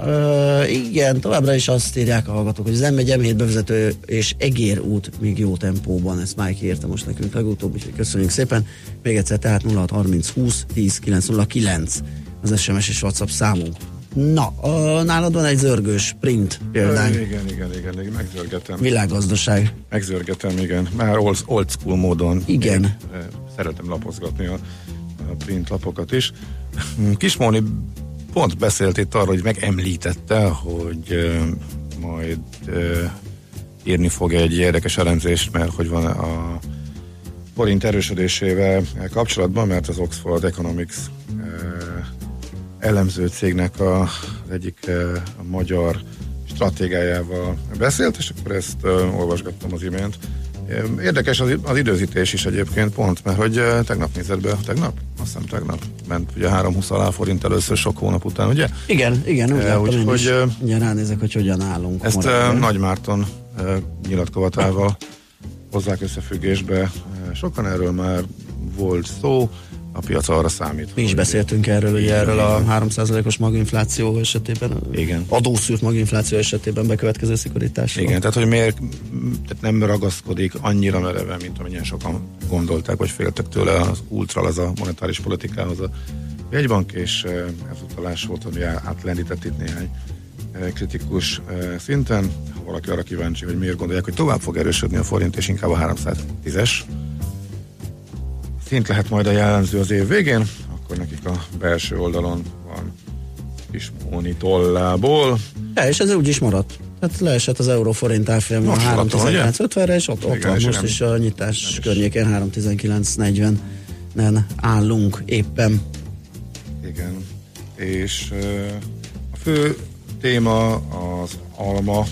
[0.06, 4.80] Ö, igen, továbbra is azt írják a hallgatók, hogy az M1 M7 bevezető és Egér
[4.80, 8.66] út még jó tempóban, ezt Mike írta most nekünk legutóbb, úgyhogy köszönjük szépen.
[9.04, 12.00] Még egyszer, tehát 0630 20 10 909
[12.42, 13.76] az SMS és WhatsApp számunk.
[14.14, 17.14] Na, ö, nálad van egy zörgős print példány.
[17.14, 18.78] Igen, igen, igen, igen, megzörgetem.
[18.80, 19.74] Világgazdaság.
[19.90, 20.88] Megzörgetem, igen.
[20.96, 22.44] Már old, old school módon.
[22.46, 22.84] Igen.
[22.84, 23.20] Én, eh,
[23.56, 24.58] szeretem lapozgatni a,
[25.30, 26.32] a print lapokat is.
[27.18, 27.64] Kismóni
[28.34, 31.42] pont beszélt itt arról, hogy megemlítette, hogy uh,
[32.00, 33.12] majd uh,
[33.84, 36.60] írni fog egy érdekes elemzést, mert hogy van a
[37.56, 40.96] forint erősödésével kapcsolatban, mert az Oxford Economics
[42.82, 44.10] elemző cégnek a, az
[44.52, 46.00] egyik uh, a magyar
[46.54, 50.18] stratégiájával beszélt, és akkor ezt uh, olvasgattam az imént.
[51.04, 54.94] Érdekes az, az időzítés is egyébként pont, mert hogy uh, tegnap nézett be, tegnap?
[55.22, 58.68] Azt hiszem tegnap ment ugye 320 alá forint először sok hónap után, ugye?
[58.88, 60.26] Igen, igen, úgy Eh, én úgyhogy, is.
[60.26, 62.04] eh, Ugye ránézek, hogy hogyan állunk.
[62.04, 63.26] Ezt uh, Nagy Márton
[63.60, 63.76] uh,
[64.08, 64.98] nyilatkovatával
[65.72, 66.80] hozzák összefüggésbe.
[66.82, 68.24] Uh, sokan erről már
[68.76, 69.50] volt szó,
[69.94, 70.96] a piac arra számít.
[70.96, 72.68] Mi is hogy- beszéltünk erről, Igen, erről a igen.
[72.68, 75.26] 3%-os maginfláció esetében, Igen.
[75.30, 78.06] adószűrt maginfláció esetében bekövetkező szigorításról.
[78.06, 78.78] Igen, tehát hogy miért
[79.48, 84.58] tehát nem ragaszkodik annyira mereven, mint amennyien sokan gondolták, vagy féltek tőle az ultra, az
[84.58, 85.90] a monetáris politikához a
[86.52, 87.24] jegybank, és
[87.72, 89.90] ez utalás volt, ami átlendített itt néhány
[90.74, 91.42] kritikus
[91.80, 92.32] szinten.
[92.56, 95.70] Ha valaki arra kíváncsi, hogy miért gondolják, hogy tovább fog erősödni a forint, és inkább
[95.70, 96.70] a 310-es
[98.72, 102.94] szint lehet majd a jellemző az év végén, akkor nekik a belső oldalon van
[103.72, 105.40] kis Móni tollából.
[105.76, 106.80] Ja, és ez úgy is maradt.
[107.00, 109.44] Tehát leesett az euróforint árfolyam a Most maradt, ugye?
[109.44, 115.82] 319.50-re, és ott, ott van most is a nyitás környékén 319.40-nen állunk éppen.
[116.86, 117.26] Igen.
[117.76, 118.34] És
[119.32, 119.78] a fő
[120.22, 122.06] téma az alma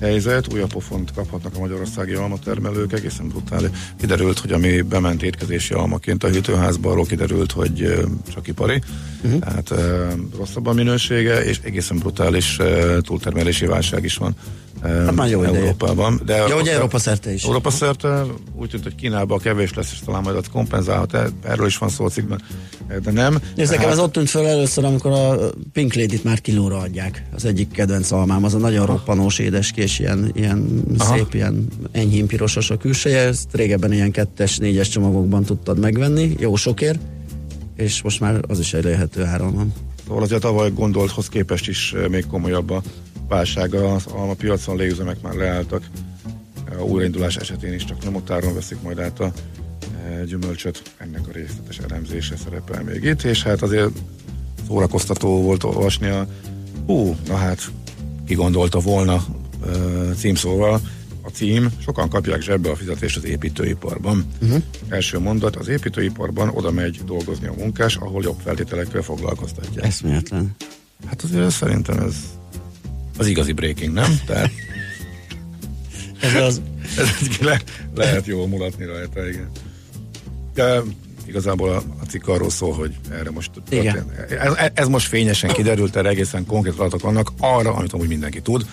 [0.00, 3.68] helyzet, újabb pofont kaphatnak a magyarországi almatermelők, egészen brutális.
[4.00, 8.82] Kiderült, hogy ami bement étkezési almaként a hűtőházba, arról kiderült, hogy csak ipari,
[9.24, 9.40] uh-huh.
[9.40, 9.74] tehát
[10.36, 12.58] rosszabb a minősége, és egészen brutális
[13.00, 14.34] túltermelési válság is van
[14.82, 15.58] Hát már jó ideje.
[15.58, 16.20] Európában.
[16.24, 17.44] De Ja, hogy Európa szerte is.
[17.44, 18.22] Európa szerte
[18.54, 21.88] úgy tűnt, hogy Kínában kevés lesz, és talán majd ott kompenzálhat, e- erről is van
[21.88, 22.42] szó a cikkben,
[23.02, 23.38] de nem.
[23.56, 25.36] Nekem Hát- ez ott tűnt föl először, amikor a
[25.72, 27.24] Pink Lady-t már kilóra adják.
[27.34, 31.16] Az egyik kedvenc almám, az a nagyon roppanós édeskés, ilyen, ilyen Aha.
[31.16, 33.18] szép, ilyen enyhén pirosos a külseje.
[33.18, 37.00] Ezt régebben ilyen kettes, négyes csomagokban tudtad megvenni, jó sokért,
[37.76, 39.72] és most már az is egy lehető áron van.
[40.06, 42.82] Szóval azért a tavaly gondolthoz képest is eh, még komolyabb a
[43.28, 45.82] válság az alma piacon, légüzemek már leálltak.
[46.78, 49.32] A újraindulás esetén is csak nyomotáron veszik majd át a
[50.04, 50.82] eh, gyümölcsöt.
[50.96, 53.90] Ennek a részletes elemzése szerepel még itt, és hát azért
[54.66, 56.26] szórakoztató volt olvasni a
[56.86, 57.70] hú, na hát
[58.26, 59.24] ki gondolta volna
[60.16, 60.80] címszóval
[61.22, 64.26] a cím, sokan kapják zsebbe a fizetést az építőiparban.
[64.42, 64.62] Uh-huh.
[64.88, 69.84] Első mondat, az építőiparban oda megy dolgozni a munkás, ahol jobb feltételekkel foglalkoztatják.
[69.84, 70.56] Eszméletlen.
[71.06, 72.14] Hát azért szerintem ez
[73.18, 74.20] az igazi breaking, nem?
[74.26, 74.50] Tehát
[76.20, 76.62] Ez az,
[76.98, 77.60] ez le,
[77.94, 79.50] lehet jól mulatni rajta, igen.
[80.54, 80.80] De
[81.26, 84.10] igazából a, a cikk arról szól, hogy erre most Igen.
[84.28, 88.66] Ez, ez most fényesen kiderült, erre egészen konkrét adatok vannak arra, amit amúgy mindenki tud,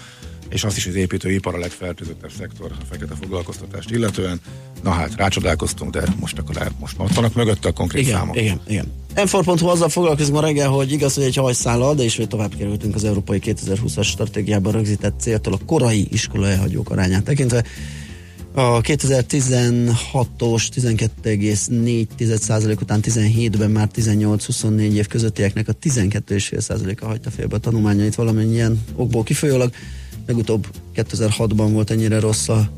[0.49, 4.39] és azt is, hogy az építőipar a legfertőzöttebb szektor a fekete foglalkoztatást illetően.
[4.83, 8.17] Na hát, rácsodálkoztunk, de most akkor lehet, most már ott vannak mögötte a konkrét igen,
[8.17, 8.35] számok.
[8.35, 8.91] igen, igen.
[9.15, 13.03] M4.hu azzal foglalkozik ma reggel, hogy igaz, hogy egy hajszállal, de ismét tovább kerültünk az
[13.03, 17.63] Európai 2020-as stratégiában rögzített céltól a korai iskola elhagyók arányát tekintve.
[18.53, 28.15] A 2016-os 12,4% után 17-ben már 18-24 év közöttieknek a 12,5%-a hagyta félbe a tanulmányait
[28.15, 29.71] valamennyien okból kifolyólag.
[30.27, 32.71] Legutóbb 2006-ban volt ennyire rossz a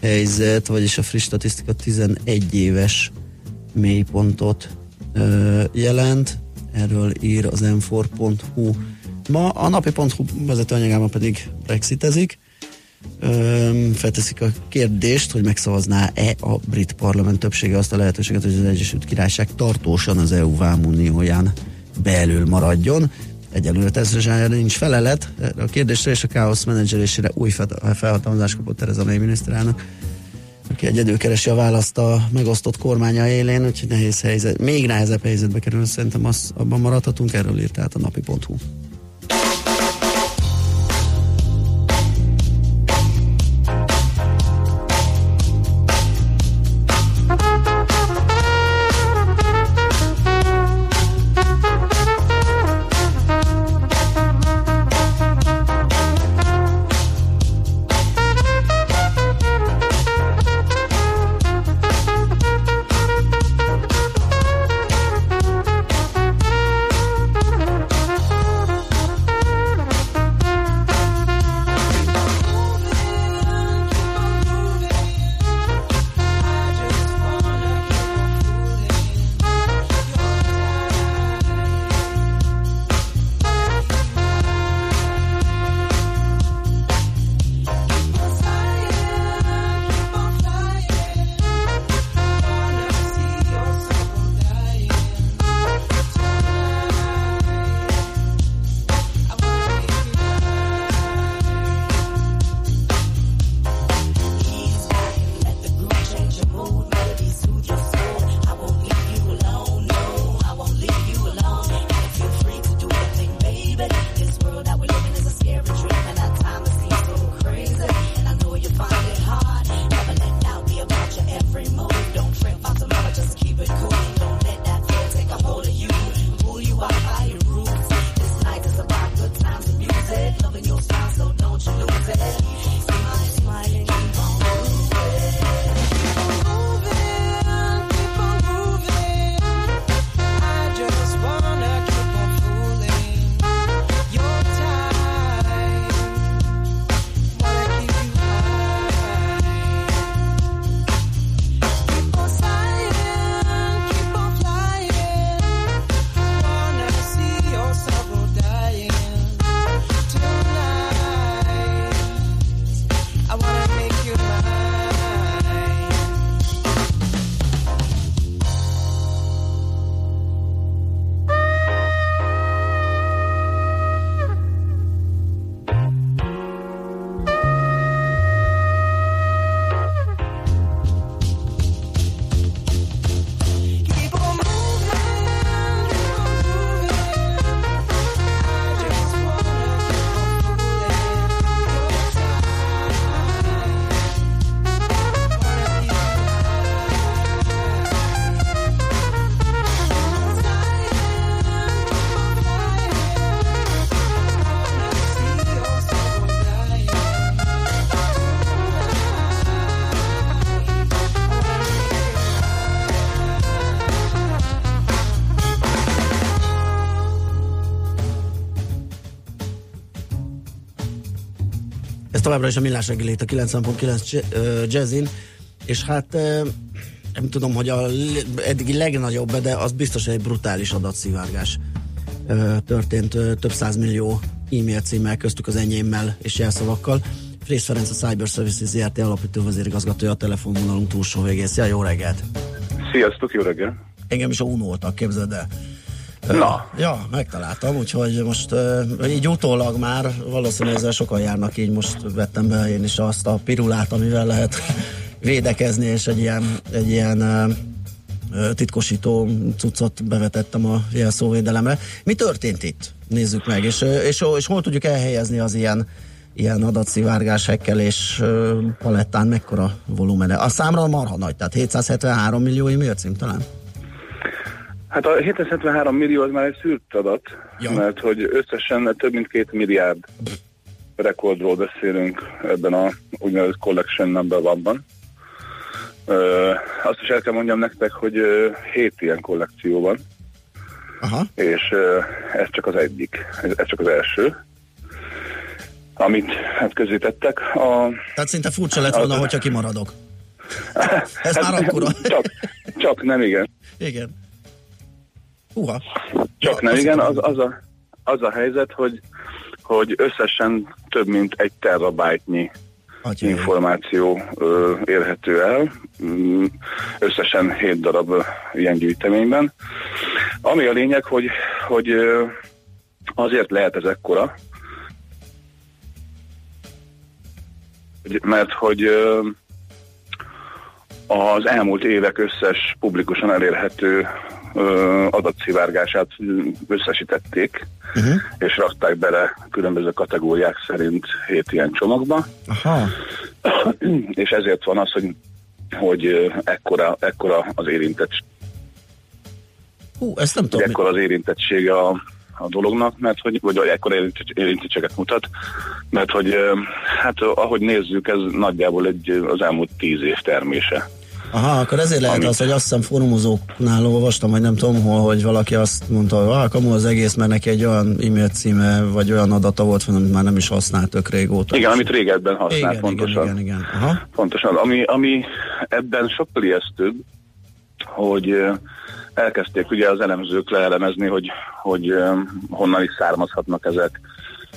[0.00, 3.12] helyzet, vagyis a friss statisztika 11 éves
[3.72, 4.68] mélypontot
[5.12, 6.38] ö, jelent.
[6.72, 8.70] Erről ír az m4.hu.
[9.28, 12.38] Ma a napi.hu vezetőanyagában pedig brexitezik.
[13.20, 18.64] Öm, felteszik a kérdést, hogy megszavazná-e a brit parlament többsége azt a lehetőséget, hogy az
[18.64, 21.52] Egyesült Királyság tartósan az EU vámunióján
[22.02, 23.10] belül maradjon.
[23.50, 29.04] Egyelőre erre nincs felelet a kérdésre, és a káosz menedzselésére új fel- felhatalmazást kapott Tereza
[29.04, 29.84] May miniszterelnök,
[30.70, 35.58] aki egyedül keresi a választ a megosztott kormánya élén, úgyhogy nehéz helyzet, még nehezebb helyzetbe
[35.58, 38.54] kerül, szerintem az, abban maradhatunk, erről írt át a napi.hu.
[222.28, 225.08] továbbra is a millás reggeli itt a 90.9 J- ö, Jazzin,
[225.64, 226.16] és hát
[227.14, 227.86] nem tudom, hogy a
[228.46, 231.58] eddigi legnagyobb, de az biztos egy brutális adatszivárgás
[232.66, 233.10] történt
[233.40, 234.20] több százmillió
[234.50, 237.00] e-mail címmel, köztük az enyémmel és jelszavakkal.
[237.44, 241.46] Frész Ferenc a Cyber Services ZRT alapító vezérigazgatója a telefonvonalunk túlsó végén.
[241.46, 242.22] Szia, jó reggelt!
[242.92, 243.76] Sziasztok, jó reggel!
[244.08, 245.46] Engem is unóoltak, képzeld el.
[246.36, 246.66] Na.
[246.78, 248.54] Ja, megtaláltam, úgyhogy most
[249.06, 253.38] így utólag már valószínűleg ezzel sokan járnak, így most vettem be én is azt a
[253.44, 254.56] pirulát, amivel lehet
[255.20, 257.56] védekezni, és egy ilyen, egy ilyen
[258.54, 261.78] titkosító cuccot bevetettem a jelszóvédelemre.
[262.04, 262.92] Mi történt itt?
[263.08, 265.86] Nézzük meg, és, és, és hol tudjuk elhelyezni az ilyen
[266.34, 268.22] ilyen adatszivárgás, hekkelés
[268.78, 270.36] palettán mekkora volumene?
[270.36, 273.44] A számra marha nagy, tehát 773 millió e-mail cím talán?
[274.88, 277.22] Hát a 773 millió az már egy szűrt adat,
[277.58, 277.70] Ja.
[277.70, 279.98] mert hogy összesen több mint két milliárd
[280.96, 284.84] rekordról beszélünk ebben a úgynevezett collection number one-ban.
[286.06, 289.98] Ö, azt is el kell mondjam nektek, hogy ö, hét ilyen kollekció van,
[291.00, 291.22] Aha.
[291.34, 291.98] és ö,
[292.32, 294.36] ez csak az egyik, ez, ez csak az első,
[295.94, 297.38] amit hát közítettek.
[297.54, 299.92] A, Tehát szinte furcsa lett volna, Az- hogyha kimaradok.
[301.22, 301.86] Ez Hát, már akkora.
[302.02, 302.24] Csak,
[302.76, 303.50] csak nem igen.
[303.78, 304.26] Igen.
[305.58, 305.82] Húha.
[306.38, 307.60] Csak Ja, nem, igen, az, az, a,
[308.04, 309.00] az a helyzet, hogy,
[309.62, 312.50] hogy összesen több mint egy terabájtnyi
[313.02, 313.30] Atyai.
[313.30, 315.72] információ ö, érhető el,
[316.04, 316.44] Mm,
[316.98, 318.20] összesen 7 darab ö,
[318.52, 319.52] ilyen gyűjteményben.
[320.40, 321.24] Ami a lényeg, hogy,
[321.68, 322.24] hogy ö,
[323.14, 324.34] azért lehet ez ekkora,
[328.22, 329.20] mert hogy ö,
[331.06, 334.08] az elmúlt évek összes publikusan elérhető
[335.10, 336.06] adatszivárgását
[336.68, 338.14] összesítették, Uh-huh.
[338.38, 342.88] és rakták bele különböző kategóriák szerint hét ilyen csomagba, Aha.
[344.22, 345.14] és ezért van az, hogy,
[345.78, 348.10] hogy ekkora, ekkora az érintett,
[349.98, 350.68] Hú, ezt nem tudom.
[350.70, 351.88] ekkora az érintettsége a,
[352.38, 355.28] a dolognak, mert hogy, vagy ekkora érintett- érintettséget mutat,
[355.90, 356.34] mert hogy
[357.00, 360.88] hát ahogy nézzük, ez nagyjából egy az elmúlt tíz év termése.
[361.30, 365.00] Aha, akkor ezért lehet Amit- az, hogy azt hiszem fórumozóknál olvastam, vagy nem tudom hol,
[365.00, 368.82] hogy valaki azt mondta, hogy ah, kamu az egész, mert neki egy olyan e-mail címe,
[368.82, 371.56] vagy olyan adata volt, amit már nem is használt tök régóta.
[371.56, 373.22] Igen, amit régebben használt igen, pontosan.
[373.22, 373.66] igen, igen, igen.
[373.74, 373.98] Aha.
[374.14, 374.56] Pontosan.
[374.56, 375.24] Ami, ami
[375.68, 376.94] ebben sokkal ijesztőbb,
[377.84, 378.34] hogy
[379.14, 381.30] elkezdték ugye az elemzők leelemezni, hogy,
[381.62, 381.94] hogy
[382.50, 384.00] honnan is származhatnak ezek,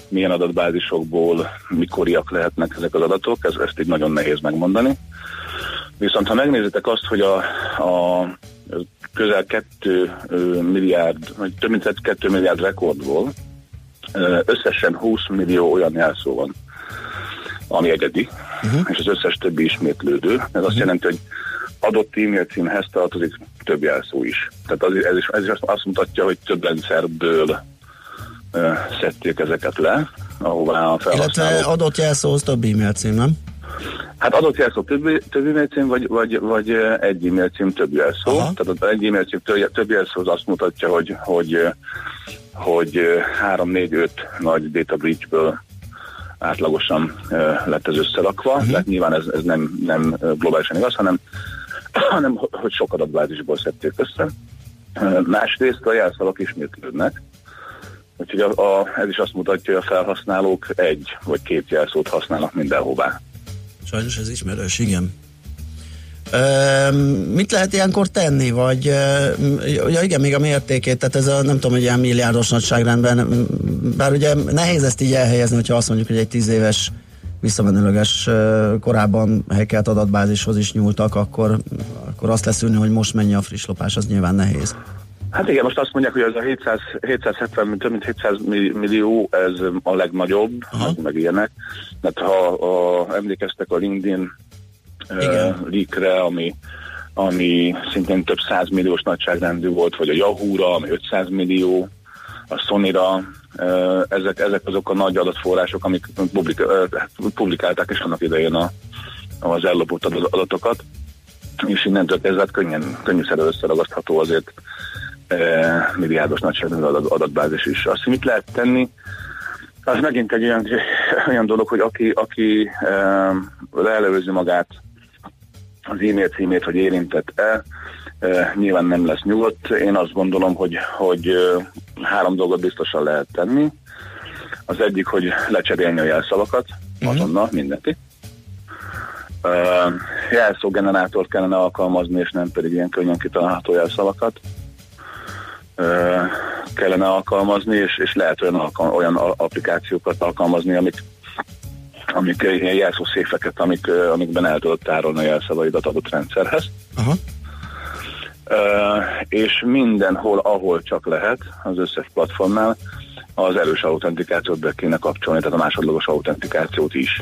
[0.08, 4.98] milyen adatbázisokból, mikoriak lehetnek ezek az adatok, ez, ezt így nagyon nehéz megmondani.
[6.02, 7.36] Viszont ha megnézitek azt, hogy a,
[7.78, 8.28] a
[9.14, 10.14] közel 2
[10.62, 13.32] milliárd, vagy több mint 2 milliárd rekordból
[14.46, 16.56] összesen 20 millió olyan jelszó van,
[17.68, 18.30] ami egyedi,
[18.64, 18.82] uh-huh.
[18.90, 20.34] és az összes többi ismétlődő.
[20.34, 20.66] Ez uh-huh.
[20.66, 21.20] azt jelenti, hogy
[21.80, 24.48] adott e-mail címhez tartozik több jelszó is.
[24.68, 27.64] Tehát az, ez, is, ez is azt- mutatja, hogy több rendszerből
[29.02, 31.66] szedték ezeket le, ahová a Illetve felhasználók.
[31.66, 33.38] adott jelszóhoz több e-mail cím, nem?
[34.18, 37.94] Hát adott jelszó több, több e-mail cím, vagy, vagy, vagy ö, egy e-mail cím több
[37.94, 38.32] jelszó.
[38.38, 38.54] Aha.
[38.54, 41.70] Tehát az egy e-mail cím több, több jelszó az azt mutatja, hogy, hogy, ö,
[42.54, 43.00] hogy
[43.56, 44.10] 3-4-5
[44.40, 45.60] nagy data breachből
[46.42, 47.16] átlagosan
[47.66, 48.52] lett ez összerakva.
[48.52, 48.70] Uh-huh.
[48.70, 51.20] Tehát nyilván ez, ez nem, nem globálisan igaz, hanem,
[52.12, 54.28] hanem hogy sok adatbázisból szedték össze.
[55.26, 57.22] Másrészt a jelszavak ismétlődnek,
[58.18, 62.54] úgyhogy a, a, ez is azt mutatja, hogy a felhasználók egy vagy két jelszót használnak
[62.54, 63.22] mindenhová.
[63.84, 65.14] Sajnos ez ismerős, igen.
[66.32, 66.92] Ö,
[67.34, 68.86] mit lehet ilyenkor tenni, vagy
[69.90, 73.48] ja igen, még a mértékét, tehát ez a nem tudom, hogy ilyen milliárdos nagyságrendben,
[73.98, 76.92] bár ugye nehéz ezt így elhelyezni, hogyha azt mondjuk, hogy egy tíz éves
[77.42, 78.30] visszamenőleges
[78.80, 81.60] korábban hackelt adatbázishoz is nyúltak, akkor,
[82.06, 84.76] akkor azt leszűrni, hogy most mennyi a friss lopás, az nyilván nehéz.
[85.32, 89.30] Hát igen, most azt mondják, hogy ez a 700, 770, több mint 700 mi- millió,
[89.32, 91.52] ez a legnagyobb, meg, meg ilyenek.
[92.02, 94.32] Mert ha a, emlékeztek a LinkedIn
[95.10, 95.68] uh, Igen.
[95.70, 96.56] leakre, ami,
[97.14, 101.88] ami szintén több százmilliós nagyságrendű volt, vagy a Yahoo-ra, ami 500 millió,
[102.48, 103.16] a Sony-ra,
[103.58, 108.72] uh, ezek, ezek azok a nagy adatforrások, amik publik, uh, publikálták is annak idején a,
[109.40, 110.84] az ellopott adat- adatokat,
[111.66, 114.54] és innentől kezdve hát könnyen, könnyűszerűen összeragasztható azért
[115.96, 117.86] milliárdos nagyságrendű adat, adatbázis is.
[117.86, 118.90] Azt, mit lehet tenni,
[119.84, 120.68] az megint egy olyan,
[121.28, 122.70] olyan dolog, hogy aki, aki
[123.72, 124.68] leelőzi magát
[125.84, 127.64] az e-mail címét, hogy érintett-e,
[128.56, 129.70] nyilván nem lesz nyugodt.
[129.70, 131.34] Én azt gondolom, hogy, hogy
[132.02, 133.72] három dolgot biztosan lehet tenni.
[134.66, 136.66] Az egyik, hogy lecserélni a jelszavakat,
[137.06, 137.98] azonnal mindenki.
[139.44, 139.94] Uh,
[140.32, 144.40] jelszógenerátort kellene alkalmazni, és nem pedig ilyen könnyen kitalálható jelszavakat
[146.74, 151.04] kellene alkalmazni, és, és lehet olyan, alkal- olyan applikációkat alkalmazni, amik
[152.14, 156.66] amik ilyen jelszószéfeket, amik, amikben el tudod tárolni a jelszavaidat adott rendszerhez.
[156.96, 157.14] Aha.
[158.50, 162.78] Uh, és mindenhol, ahol csak lehet, az összes platformnál
[163.34, 167.22] az erős autentikációt be kéne kapcsolni, tehát a másodlagos autentikációt is.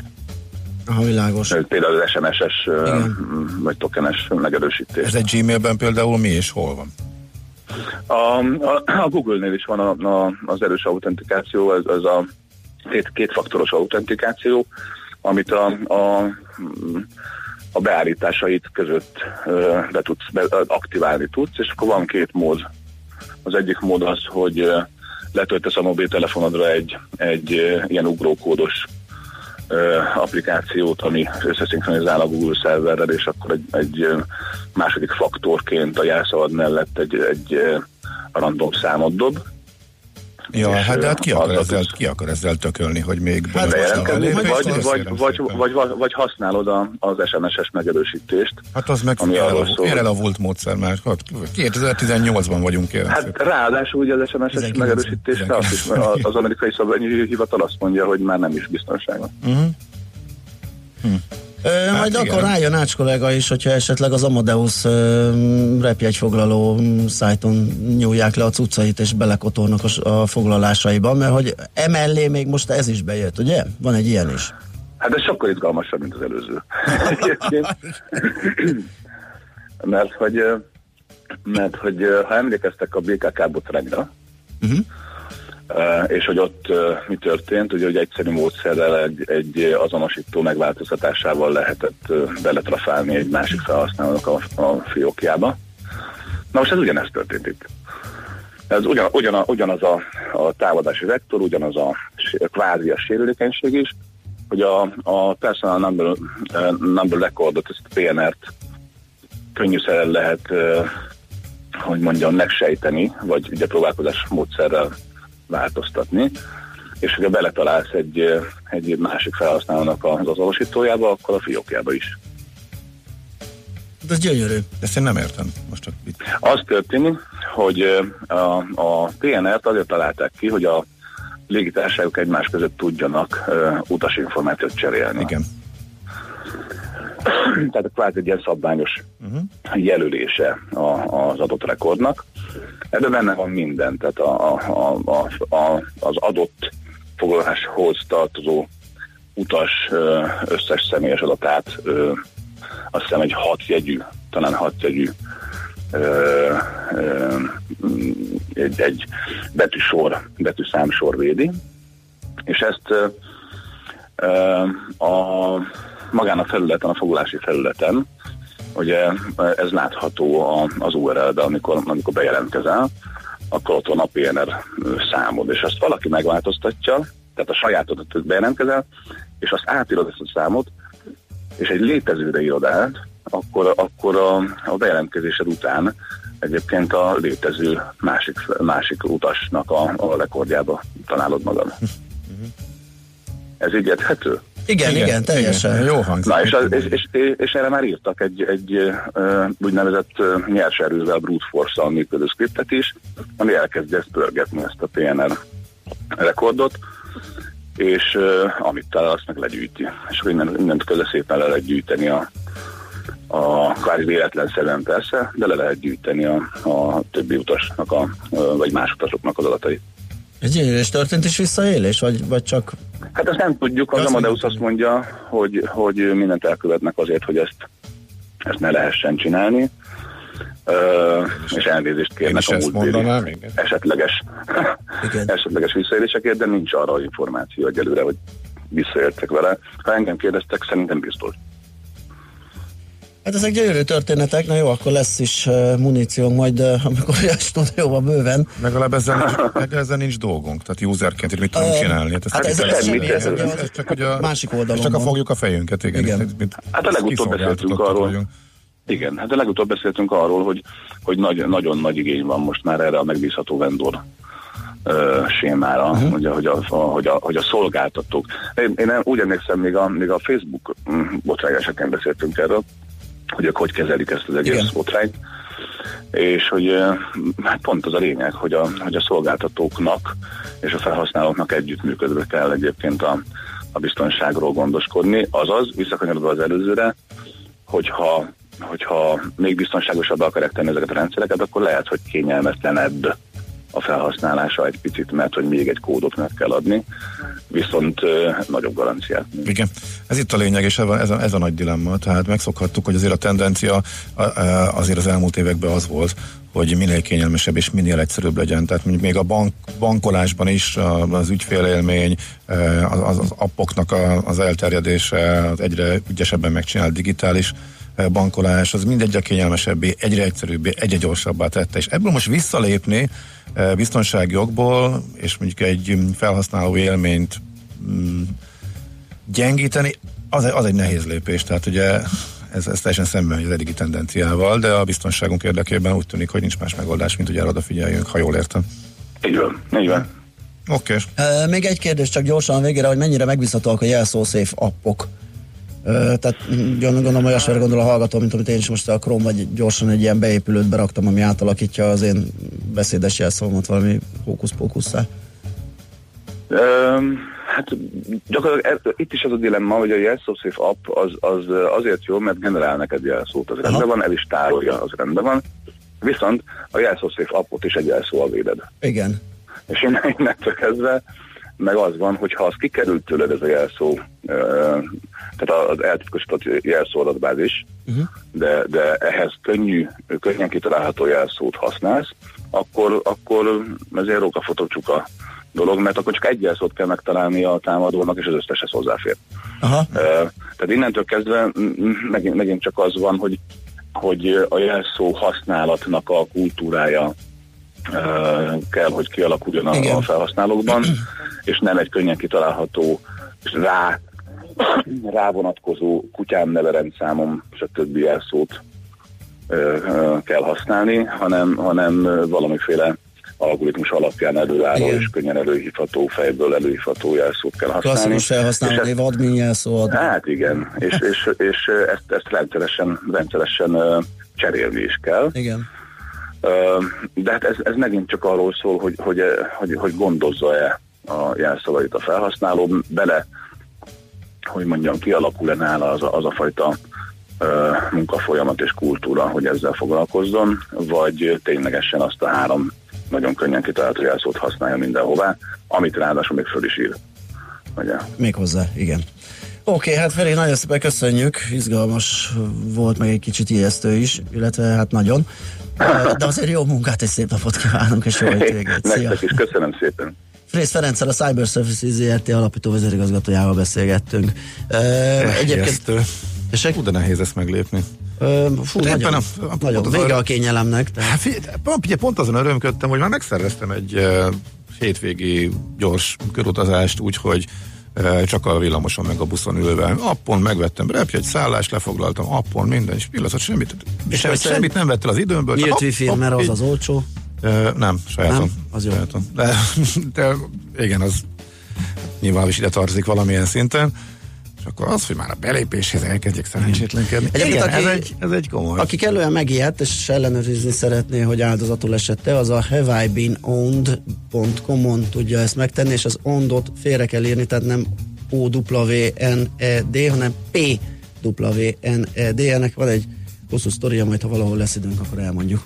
[0.86, 1.54] Aha, világos.
[1.68, 3.16] Például az SMS-es Igen.
[3.62, 5.06] vagy tokenes megerősítés.
[5.06, 6.92] Ez egy Gmailben például mi és hol van?
[8.10, 8.38] A,
[8.84, 12.24] a, Google-nél is van a, a, az erős autentikáció, ez, ez a
[12.90, 14.66] két, kétfaktoros autentikáció,
[15.20, 16.18] amit a, a,
[17.72, 19.18] a beállításait között
[19.92, 22.66] be tudsz, be, aktiválni tudsz, és akkor van két mód.
[23.42, 24.72] Az egyik mód az, hogy
[25.32, 27.50] letöltesz a mobiltelefonodra egy, egy
[27.86, 28.84] ilyen ugrókódos
[30.14, 34.06] applikációt, ami összeszinkronizál a Google szerverrel, és akkor egy, egy
[34.74, 37.60] második faktorként a jelszavad mellett egy, egy
[38.32, 39.38] random számot dob.
[40.52, 43.70] Ja, hát de hát ki akar, ezzel, tudsz- ki akar ezzel tökölni, hogy még Hát
[43.70, 48.54] bejelentkezni, vagy, vagy, vagy, vagy, vagy, vagy, használod a, az SMS-es megerősítést.
[48.74, 49.86] Hát az meg ami arról szól.
[49.88, 50.98] elavult módszer már.
[51.04, 51.20] Hát
[51.56, 54.78] 2018-ban vagyunk kérem Hát ráadásul ugye az SMS-es 19.
[54.78, 55.84] megerősítésre azt is,
[56.22, 59.28] az amerikai szabványi hivatal azt mondja, hogy már nem is biztonságos.
[61.62, 62.26] Ö, majd igen.
[62.26, 64.84] akkor rájön Ács kollega is, hogyha esetleg az Amadeus
[65.80, 67.54] repjegyfoglaló mm, szájton
[67.98, 72.88] nyúlják le a cuccait és belekotornak a, a foglalásaiba, mert hogy emellé még most ez
[72.88, 73.64] is bejött, ugye?
[73.78, 74.54] Van egy ilyen is.
[74.98, 76.62] Hát ez sokkal izgalmasabb, mint az előző.
[79.84, 80.42] Mert hogy,
[81.42, 81.96] mert hogy
[82.26, 84.10] ha emlékeztek a BKK botrányra,
[84.62, 84.78] Uh-huh.
[85.74, 91.52] Ö, és hogy ott ö, mi történt, ugye hogy egyszerű módszerrel egy, egy azonosító megváltoztatásával
[91.52, 95.56] lehetett ö, beletrafálni egy másik felhasználónak a, a fiókjába.
[96.52, 97.64] Na most ez ugyanezt történt itt.
[98.68, 100.00] Ez ugyan, ugyan, ugyanaz a,
[100.32, 103.94] a támadási vektor, ugyanaz a sé- kvázi a sérülékenység is,
[104.48, 106.06] hogy a, a personal number,
[106.52, 108.52] eh, number recordot, ezt a PNR-t
[109.54, 110.90] könnyűszerrel lehet, eh,
[111.72, 114.88] hogy mondjam, megsejteni, vagy ugye próbálkozás módszerrel
[115.50, 116.30] változtatni,
[117.00, 118.40] és hogyha beletalálsz egy,
[118.70, 122.18] egy másik felhasználónak az azonosítójába, akkor a fiókjába is.
[124.06, 124.58] De ez gyönyörű.
[124.80, 125.52] Ezt én nem értem.
[125.68, 126.22] Most csak itt.
[126.40, 127.18] Az történik,
[127.54, 127.80] hogy
[128.26, 130.84] a, a PNR-t azért találták ki, hogy a
[131.46, 135.20] légitársaságok egymás között tudjanak uh, utasinformációt cserélni.
[135.20, 135.44] Igen.
[137.70, 139.84] Tehát kvázi egy ilyen szabványos Uh-huh.
[139.84, 140.80] jelölése a,
[141.30, 142.24] az adott rekordnak.
[142.90, 146.70] Ebben benne van minden, tehát a, a, a, a, az adott
[147.16, 148.66] foglaláshoz tartozó
[149.34, 149.70] utas
[150.44, 152.12] összes személyes adatát, ö,
[152.90, 155.08] azt hiszem egy hat jegyű, talán hat jegyű
[158.52, 159.04] egy, egy
[159.52, 161.50] betűsor, betűszámsor védi,
[162.44, 163.12] és ezt
[164.16, 164.64] ö,
[165.04, 165.56] a
[166.10, 168.06] magán a felületen, a foglalási felületen,
[168.74, 169.06] ugye
[169.56, 170.42] ez látható
[170.78, 172.88] az URL-ben, amikor, amikor bejelentkezel,
[173.48, 174.64] akkor ott van a PNR
[175.12, 176.94] számod, és azt valaki megváltoztatja,
[177.34, 178.86] tehát a sajátodat bejelentkezel,
[179.38, 180.66] és azt átírod ezt a számot,
[181.56, 185.94] és egy létezőre írod át, akkor, akkor a, a bejelentkezésed után
[186.38, 191.74] egyébként a létező másik, másik utasnak a, a rekordjába találod magad.
[193.58, 194.40] Ez így érthető?
[194.70, 195.74] Igen, igen, igen teljesen.
[195.74, 195.84] Igen.
[195.84, 196.32] Jó hangzik.
[196.32, 198.74] Na, és, az, és, és, és erre már írtak egy, egy
[199.14, 202.94] uh, úgynevezett uh, nyers erővel, brute force-al működő skriptet is,
[203.36, 205.38] ami elkezdje ezt pörgetni, ezt a PNR
[206.08, 206.78] rekordot,
[207.76, 209.88] és uh, amit talál, azt meg legyűjti.
[210.10, 212.30] És akkor innen, innent közben szépen le lehet gyűjteni a,
[213.26, 218.08] a kvázi véletlenszerűen persze, de le lehet gyűjteni a, a többi utasnak, a,
[218.56, 219.80] vagy más utasoknak az adatait.
[220.40, 222.72] Ez gyönyörű, és történt is visszaélés, vagy, vagy csak...
[223.12, 227.36] Hát ezt nem tudjuk, az azt Amadeus azt mondja, hogy, hogy mindent elkövetnek azért, hogy
[227.36, 227.68] ezt,
[228.38, 229.70] ezt ne lehessen csinálni,
[230.64, 231.24] Ö,
[231.56, 234.22] és elnézést Én kérnek a múltbéli esetleges,
[235.04, 235.30] Igen.
[235.36, 238.16] esetleges visszaélésekért, de nincs arra információ egyelőre, hogy
[238.68, 239.58] visszaéltek vele.
[239.82, 241.34] Ha engem kérdeztek, szerintem biztos.
[243.24, 247.38] Hát ezek gyönyörű történetek, na jó, akkor lesz is uh, muníciónk majd, uh, amikor a
[247.38, 248.48] stúdióban bőven.
[248.62, 250.62] Legalább ezzel, nincs, legalább ezzel nincs dolgunk.
[250.62, 252.12] Tehát userként, hogy mit tudunk csinálni.
[252.12, 254.82] Hát, hát ez- ez, ez semmi, ez, ez- ez, ez, csak, hogy a, Másik oldalon
[254.82, 256.02] csak a fogjuk a fejünket, igen.
[256.02, 256.20] Igen.
[256.20, 258.28] Itt, mint, Hát a legutóbb beszéltünk arról, vagyunk.
[258.86, 260.62] Igen, hát a legutóbb beszéltünk arról, hogy,
[261.02, 264.02] hogy nagy, nagyon nagy igény van most már erre a megbízható vendor
[264.84, 266.12] ö, sémára, uh-huh.
[266.12, 268.26] hogy, a, hogy, a, a, hogy, a, hogy a szolgáltatók.
[268.54, 272.62] Én, én úgy emlékszem, még a, még a Facebook mm, botrány esetén beszéltünk erről,
[273.30, 274.66] hogy ők hogy kezelik ezt az egész Igen.
[274.72, 275.14] botrányt,
[276.10, 276.76] és hogy
[277.42, 280.16] hát pont az a lényeg, hogy a, hogy a szolgáltatóknak
[280.60, 283.22] és a felhasználóknak együttműködve kell egyébként a,
[283.72, 286.94] a biztonságról gondoskodni, azaz, visszakanyarodva az előzőre,
[287.64, 288.28] hogyha,
[288.60, 293.16] hogyha még biztonságosabbá akarják tenni ezeket a rendszereket, akkor lehet, hogy kényelmetlenebb
[293.70, 296.84] a felhasználása egy picit, mert hogy még egy kódot meg kell adni,
[297.48, 298.00] viszont
[298.48, 299.24] nagyobb garanciát.
[299.44, 299.68] Igen,
[300.06, 301.96] ez itt a lényeg, és ez a, ez a, nagy dilemma.
[301.96, 303.82] Tehát megszokhattuk, hogy azért a tendencia
[304.74, 306.14] azért az elmúlt években az volt,
[306.52, 308.66] hogy minél kényelmesebb és minél egyszerűbb legyen.
[308.66, 310.78] Tehát mondjuk még a bank, bankolásban is
[311.10, 312.16] az ügyfélélmény,
[312.90, 313.94] az, az, appoknak
[314.24, 317.52] az elterjedése, az egyre ügyesebben megcsinált digitális
[318.08, 321.78] bankolás, az mindegyre kényelmesebbé, egyre egyszerűbbé, egyre gyorsabbá tette.
[321.78, 323.08] És ebből most visszalépni
[323.52, 327.40] eh, biztonsági jogból, és mondjuk egy felhasználó élményt
[327.90, 328.22] mm,
[329.24, 329.94] gyengíteni,
[330.30, 332.00] az, az egy nehéz lépés, tehát ugye
[332.52, 336.40] ez, ez teljesen szemben megy az eddigi tendenciával, de a biztonságunk érdekében úgy tűnik, hogy
[336.40, 338.66] nincs más megoldás, mint hogy erre odafigyeljünk, ha jól értem.
[339.26, 340.06] Így van, így van.
[340.68, 340.96] Oké.
[341.16, 341.46] Okay.
[341.46, 345.08] Még egy kérdés csak gyorsan a végére, hogy mennyire megbízhatóak a jelszószéf appok.
[345.84, 346.36] Tehát
[346.78, 350.00] gondolom olyasmire gondol a hallgató, mint amit én is most a Chrome vagy gyorsan egy
[350.00, 352.26] ilyen beépülőt beraktam, ami átalakítja az én
[352.74, 355.02] beszédes jelszómat valami hókusz-pókusszá.
[356.48, 357.18] Öm,
[357.54, 357.68] hát
[358.28, 361.44] gyakorlatilag e- itt is az a dilemma, hogy a jelszószép app az, az
[361.76, 363.68] azért jó, mert generál neked jelszót, az Aha.
[363.68, 365.42] rendben van, el is tárolja, az rendben van,
[366.00, 368.58] viszont a jelszószép appot is egy jelszóval véded.
[368.80, 369.20] Igen.
[369.66, 371.02] És innen- innentől kezdve
[371.56, 374.78] meg az van, hogy ha az kikerült tőled ez a jelszó, ö,
[375.40, 378.04] tehát az eltitkosított jelszó adatbázis, uh-huh.
[378.32, 379.86] de, de ehhez könnyű,
[380.20, 382.10] könnyen kitalálható jelszót használsz,
[382.50, 383.64] akkor, akkor
[383.94, 385.06] ez egy rókafotocsuka
[385.52, 389.16] dolog, mert akkor csak egy jelszót kell megtalálni a támadónak, és az összeshez hozzáfér.
[389.60, 389.86] Aha.
[390.56, 391.50] Tehát innentől kezdve
[392.10, 393.38] megint, megint csak az van, hogy,
[393.92, 397.12] hogy a jelszó használatnak a kultúrája
[398.70, 400.84] kell, hogy kialakuljon a, a felhasználókban,
[401.44, 403.00] és nem egy könnyen kitalálható,
[403.44, 404.00] és rá,
[405.04, 408.60] rá vonatkozó kutyám neve rendszámom, és a többi jelszót
[410.24, 412.96] kell használni, hanem, hanem valamiféle
[413.36, 415.00] algoritmus alapján előálló Igen.
[415.00, 417.98] és könnyen előhívható, fejből előhívható jelszót kell használni.
[417.98, 419.90] Klasszikus felhasználó név, admin jelszó, ad.
[419.92, 423.76] Hát igen, és, és, és ezt, ezt rendszeresen, rendszeresen
[424.34, 425.28] cserélni is kell.
[425.32, 425.68] Igen.
[427.14, 429.22] De hát ez, ez megint csak arról szól, hogy, hogy,
[429.58, 433.26] hogy, hogy gondozza-e a jelszavait a felhasználó, bele,
[434.46, 436.76] hogy mondjam, kialakul-e nála az a, az a fajta
[437.38, 442.70] ö, munkafolyamat és kultúra, hogy ezzel foglalkozzon, vagy ténylegesen azt a három
[443.08, 445.36] nagyon könnyen kitalálható jelszót használja mindenhová,
[445.68, 446.94] amit ráadásul még föl is ír.
[447.76, 447.96] Ugye?
[448.16, 449.02] Még hozzá, igen.
[449.64, 452.32] Oké, hát Feri, nagyon szépen köszönjük, izgalmas
[452.74, 455.26] volt, meg egy kicsit ijesztő is, illetve hát nagyon.
[456.18, 458.82] De azért jó munkát és szép napot kívánunk, és jó hétvégét.
[458.82, 460.16] Nektek is köszönöm szépen.
[460.50, 464.32] Frész Ferenccel a Cyber Services ZRT alapító vezérigazgatójával beszélgettünk.
[464.70, 465.82] Uh, egyébként,
[466.50, 467.84] és Hú, de nehéz ezt meglépni.
[468.20, 470.90] uh, fú, Hát nagyon, a- a- nagyon pont az vége arra- a kényelemnek.
[470.90, 471.10] Tehát.
[471.10, 474.34] Hát figyelj, pont, pont azon örömködtem, hogy már megszerveztem egy uh,
[474.78, 477.46] hétvégi gyors körutazást, úgyhogy
[477.96, 479.94] uh, csak a villamoson meg a buszon ülve.
[480.00, 483.76] Appon megvettem repjegy, szállást lefoglaltam, appon minden, és pillanat, semmit,
[484.08, 485.56] És semmit, semmit nem vett el az időmből.
[485.56, 487.04] Nyílt wifi, mert az az olcsó.
[487.40, 488.38] Ö, nem, sajátom.
[488.38, 488.50] Nem?
[488.70, 488.90] Az jó.
[488.90, 489.26] Sajátom.
[489.34, 489.54] De,
[490.12, 490.34] de
[490.78, 491.14] igen, az
[492.20, 493.92] nyilván is ide tartozik valamilyen szinten.
[494.58, 497.28] És akkor az, hogy már a belépéshez elkezdjek szerencsétlenkedni.
[497.32, 498.78] Egyébként Igen, aki- ez, egy, ez egy komoly.
[498.78, 505.06] Aki kellően megijedt és ellenőrizni szeretné, hogy áldozatul esette, az a have I been owned.com-on
[505.10, 507.86] tudja ezt megtenni, és az owned-ot félre kell írni, tehát nem
[508.30, 512.40] O-W-N-E-D, hanem P-W-N-E-D.
[512.40, 513.04] Ennek van egy
[513.50, 515.62] hosszú sztoria, majd ha valahol lesz időnk, akkor elmondjuk.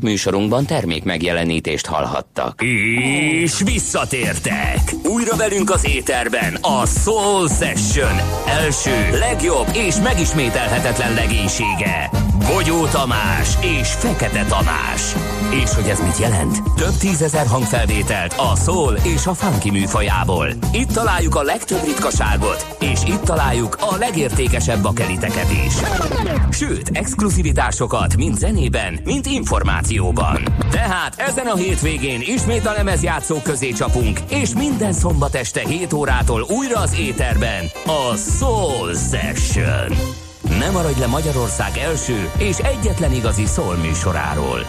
[0.00, 2.62] Műsorunkban termék megjelenítést hallhattak.
[2.62, 4.80] És visszatértek!
[5.04, 12.10] Újra velünk az éterben a Soul Session első, legjobb és megismételhetetlen legénysége.
[12.52, 15.14] Bogyó Tamás és Fekete Tamás.
[15.62, 16.62] És hogy ez mit jelent?
[16.76, 20.48] Több tízezer hangfelvételt a soul és a funky műfajából.
[20.72, 25.74] Itt találjuk a legtöbb ritkaságot, és itt találjuk a legértékesebb bakeliteket is.
[26.50, 29.82] Sőt, exkluzivitásokat mind zenében, mind információban.
[30.70, 36.46] Tehát ezen a hétvégén ismét a lemezjátszók közé csapunk, és minden szombat este 7 órától
[36.48, 39.96] újra az éterben a Soul Session.
[40.58, 44.60] Ne maradj le Magyarország első és egyetlen igazi szól műsoráról.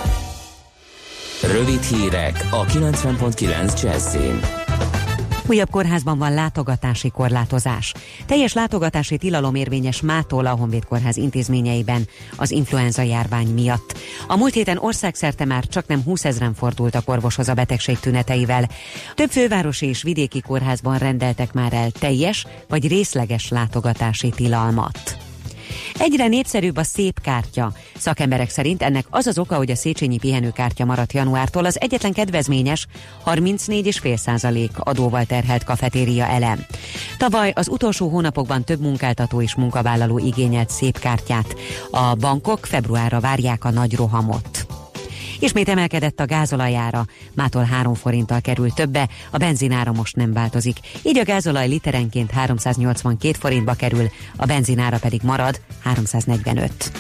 [1.41, 4.39] Rövid hírek a 90.9 Jazzin.
[5.48, 7.93] Újabb kórházban van látogatási korlátozás.
[8.26, 13.98] Teljes látogatási tilalom érvényes mától a Honvéd Kórház intézményeiben az influenza járvány miatt.
[14.28, 18.70] A múlt héten országszerte már csak nem 20 ezeren fordultak orvoshoz a betegség tüneteivel.
[19.16, 25.24] Több fővárosi és vidéki kórházban rendeltek már el teljes vagy részleges látogatási tilalmat.
[26.00, 27.72] Egyre népszerűbb a szép kártya.
[27.98, 32.88] Szakemberek szerint ennek az az oka, hogy a Széchenyi pihenőkártya maradt januártól az egyetlen kedvezményes
[33.26, 36.66] 34,5% adóval terhelt kafetéria elem.
[37.18, 41.56] Tavaly az utolsó hónapokban több munkáltató és munkavállaló igényelt szép kártyát.
[41.91, 44.64] A bankok februárra várják a nagy rohamot.
[45.46, 50.78] Ismét emelkedett a gázolajára, mától 3 forinttal kerül többe, a benzinára most nem változik.
[51.04, 56.91] Így a gázolaj literenként 382 forintba kerül, a benzinára pedig marad 345.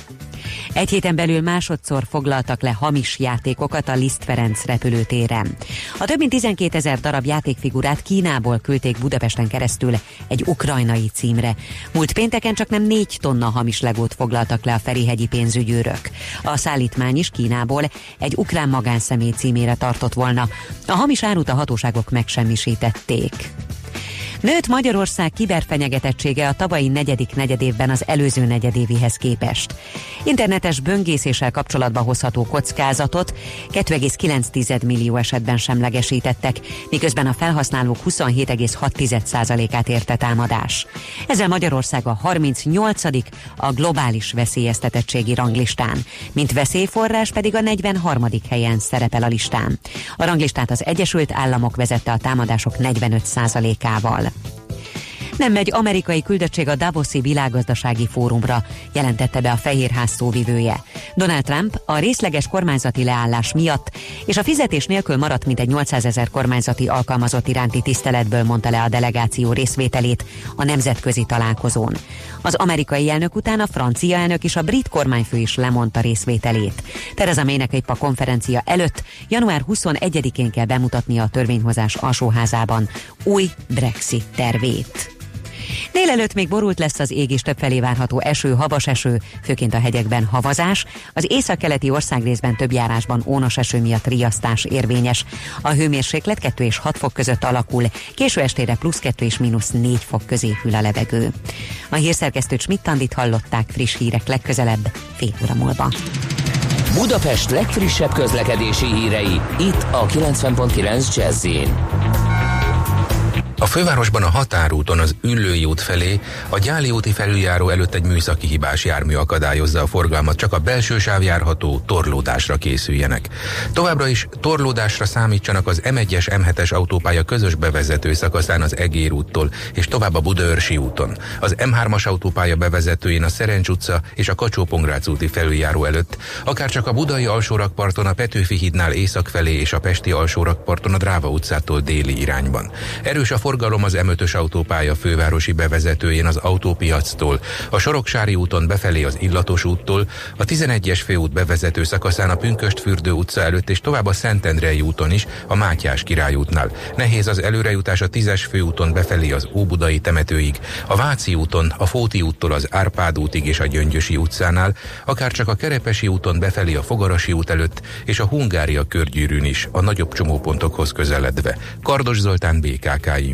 [0.73, 5.55] Egy héten belül másodszor foglaltak le hamis játékokat a Liszt Ferenc repülőtéren.
[5.99, 9.93] A több mint 12 ezer darab játékfigurát Kínából küldték Budapesten keresztül
[10.27, 11.55] egy ukrajnai címre.
[11.93, 16.09] Múlt pénteken csak nem 4 tonna hamis legót foglaltak le a Ferihegyi pénzügyőrök.
[16.43, 17.83] A szállítmány is Kínából
[18.19, 20.47] egy ukrán magánszemély címére tartott volna.
[20.87, 23.33] A hamis árut a hatóságok megsemmisítették.
[24.45, 29.75] Nőtt Magyarország kiberfenyegetettsége a tavalyi negyedik negyedévben az előző negyedévihez képest.
[30.23, 33.33] Internetes böngészéssel kapcsolatba hozható kockázatot
[33.71, 40.87] 2,9 millió esetben semlegesítettek, miközben a felhasználók 27,6%-át érte támadás.
[41.27, 43.03] Ezzel Magyarország a 38
[43.55, 48.25] a globális veszélyeztetettségi ranglistán, mint veszélyforrás pedig a 43.
[48.49, 49.79] helyen szerepel a listán.
[50.15, 54.33] A ranglistát az Egyesült Államok vezette a támadások 45%-ával.
[55.37, 58.63] Nem megy amerikai küldöttség a Davoszi világgazdasági fórumra,
[58.93, 60.83] jelentette be a Fehérház szóvivője.
[61.15, 63.91] Donald Trump a részleges kormányzati leállás miatt
[64.25, 68.89] és a fizetés nélkül maradt mintegy 800 ezer kormányzati alkalmazott iránti tiszteletből mondta le a
[68.89, 70.25] delegáció részvételét
[70.55, 71.93] a nemzetközi találkozón.
[72.41, 76.83] Az amerikai elnök után a francia elnök és a brit kormányfő is lemondta részvételét.
[77.15, 82.89] Tereza Maynek épp a konferencia előtt január 21-én kell bemutatnia a törvényhozás alsóházában
[83.23, 85.15] új Brexit tervét.
[85.95, 90.25] Délelőtt még borult lesz az ég és többfelé várható eső, havas eső, főként a hegyekben
[90.25, 90.85] havazás.
[91.13, 95.25] Az északkeleti országrészben több járásban ónos eső miatt riasztás érvényes.
[95.61, 97.83] A hőmérséklet 2 és 6 fok között alakul,
[98.15, 101.31] késő estére plusz 2 és mínusz 4 fok közé hűl a levegő.
[101.89, 105.91] A hírszerkesztőt Schmidt-Tandit hallották friss hírek legközelebb, fél óra múlva.
[106.93, 111.45] Budapest legfrissebb közlekedési hírei, itt a 90.9 jazz
[113.57, 118.47] a fővárosban a határúton az Üllői út felé a Gyáli úti felüljáró előtt egy műszaki
[118.47, 123.27] hibás jármű akadályozza a forgalmat, csak a belső sáv járható torlódásra készüljenek.
[123.73, 129.87] Továbbra is torlódásra számítsanak az M1-es M7-es autópálya közös bevezető szakaszán az Egér úttól és
[129.87, 131.17] tovább a Budaörsi úton.
[131.39, 134.67] Az M3-as autópálya bevezetőjén a Szerencs utca és a kacsó
[135.07, 139.79] úti felüljáró előtt, akár csak a Budai alsórakparton a Petőfi hídnál észak felé és a
[139.79, 142.71] Pesti alsórakparton a Dráva utcától déli irányban.
[143.03, 147.39] Erős a forgalom az M5-ös autópálya fővárosi bevezetőjén az autópiactól,
[147.69, 153.41] a Soroksári úton befelé az Illatos úttól, a 11-es főút bevezető szakaszán a Pünköstfürdő utca
[153.41, 156.71] előtt és tovább a Szentendrei úton is, a Mátyás király útnál.
[156.97, 162.21] Nehéz az előrejutás a 10-es főúton befelé az Óbudai temetőig, a Váci úton, a Fóti
[162.21, 164.75] úttól az Árpád útig és a Gyöngyösi utcánál,
[165.05, 169.67] akár csak a Kerepesi úton befelé a Fogarasi út előtt és a Hungária körgyűrűn is,
[169.71, 171.57] a nagyobb csomópontokhoz közeledve.
[171.83, 173.33] Kardos Zoltán BKK